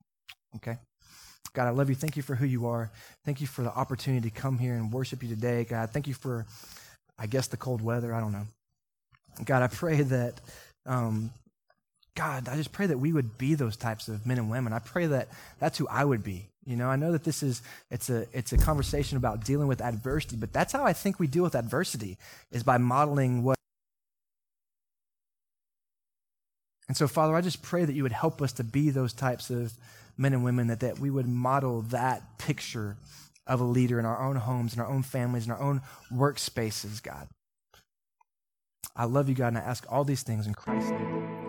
Okay? 0.56 0.78
God, 1.52 1.66
I 1.66 1.70
love 1.70 1.90
you. 1.90 1.94
Thank 1.94 2.16
you 2.16 2.22
for 2.22 2.34
who 2.34 2.46
you 2.46 2.68
are. 2.68 2.90
Thank 3.24 3.40
you 3.40 3.46
for 3.46 3.62
the 3.62 3.74
opportunity 3.74 4.30
to 4.30 4.34
come 4.34 4.58
here 4.58 4.74
and 4.74 4.92
worship 4.92 5.22
you 5.22 5.28
today. 5.28 5.64
God, 5.64 5.90
thank 5.90 6.06
you 6.06 6.14
for, 6.14 6.46
I 7.18 7.26
guess, 7.26 7.48
the 7.48 7.56
cold 7.58 7.82
weather. 7.82 8.14
I 8.14 8.20
don't 8.20 8.32
know. 8.32 8.46
God, 9.44 9.62
I 9.62 9.66
pray 9.66 10.02
that, 10.02 10.40
um, 10.86 11.30
God, 12.14 12.48
I 12.48 12.56
just 12.56 12.72
pray 12.72 12.86
that 12.86 12.98
we 12.98 13.12
would 13.12 13.38
be 13.38 13.54
those 13.54 13.76
types 13.76 14.08
of 14.08 14.26
men 14.26 14.38
and 14.38 14.50
women. 14.50 14.72
I 14.72 14.80
pray 14.80 15.06
that 15.06 15.28
that's 15.58 15.78
who 15.78 15.88
I 15.88 16.04
would 16.04 16.22
be. 16.22 16.48
You 16.66 16.76
know, 16.76 16.88
I 16.88 16.96
know 16.96 17.12
that 17.12 17.24
this 17.24 17.42
is 17.42 17.62
it's 17.90 18.10
a 18.10 18.26
it's 18.32 18.52
a 18.52 18.58
conversation 18.58 19.16
about 19.16 19.44
dealing 19.44 19.66
with 19.66 19.80
adversity, 19.80 20.36
but 20.36 20.52
that's 20.52 20.72
how 20.72 20.84
I 20.84 20.92
think 20.92 21.18
we 21.18 21.26
deal 21.26 21.42
with 21.42 21.54
adversity 21.54 22.18
is 22.52 22.62
by 22.62 22.78
modeling 22.78 23.42
what 23.42 23.56
And 26.92 26.96
so, 26.96 27.08
Father, 27.08 27.34
I 27.34 27.40
just 27.40 27.62
pray 27.62 27.86
that 27.86 27.94
you 27.94 28.02
would 28.02 28.12
help 28.12 28.42
us 28.42 28.52
to 28.52 28.64
be 28.64 28.90
those 28.90 29.14
types 29.14 29.48
of 29.48 29.72
men 30.18 30.34
and 30.34 30.44
women, 30.44 30.66
that, 30.66 30.80
that 30.80 30.98
we 30.98 31.08
would 31.08 31.26
model 31.26 31.80
that 31.82 32.36
picture 32.36 32.98
of 33.46 33.60
a 33.60 33.64
leader 33.64 33.98
in 33.98 34.04
our 34.04 34.22
own 34.22 34.36
homes, 34.36 34.74
in 34.74 34.80
our 34.80 34.88
own 34.88 35.02
families, 35.02 35.46
in 35.46 35.52
our 35.52 35.60
own 35.60 35.80
workspaces, 36.12 37.02
God. 37.02 37.28
I 38.94 39.04
love 39.04 39.30
you, 39.30 39.34
God, 39.34 39.48
and 39.48 39.58
I 39.58 39.62
ask 39.62 39.86
all 39.88 40.04
these 40.04 40.22
things 40.22 40.46
in 40.46 40.52
Christ's 40.52 40.90
name. 40.90 41.41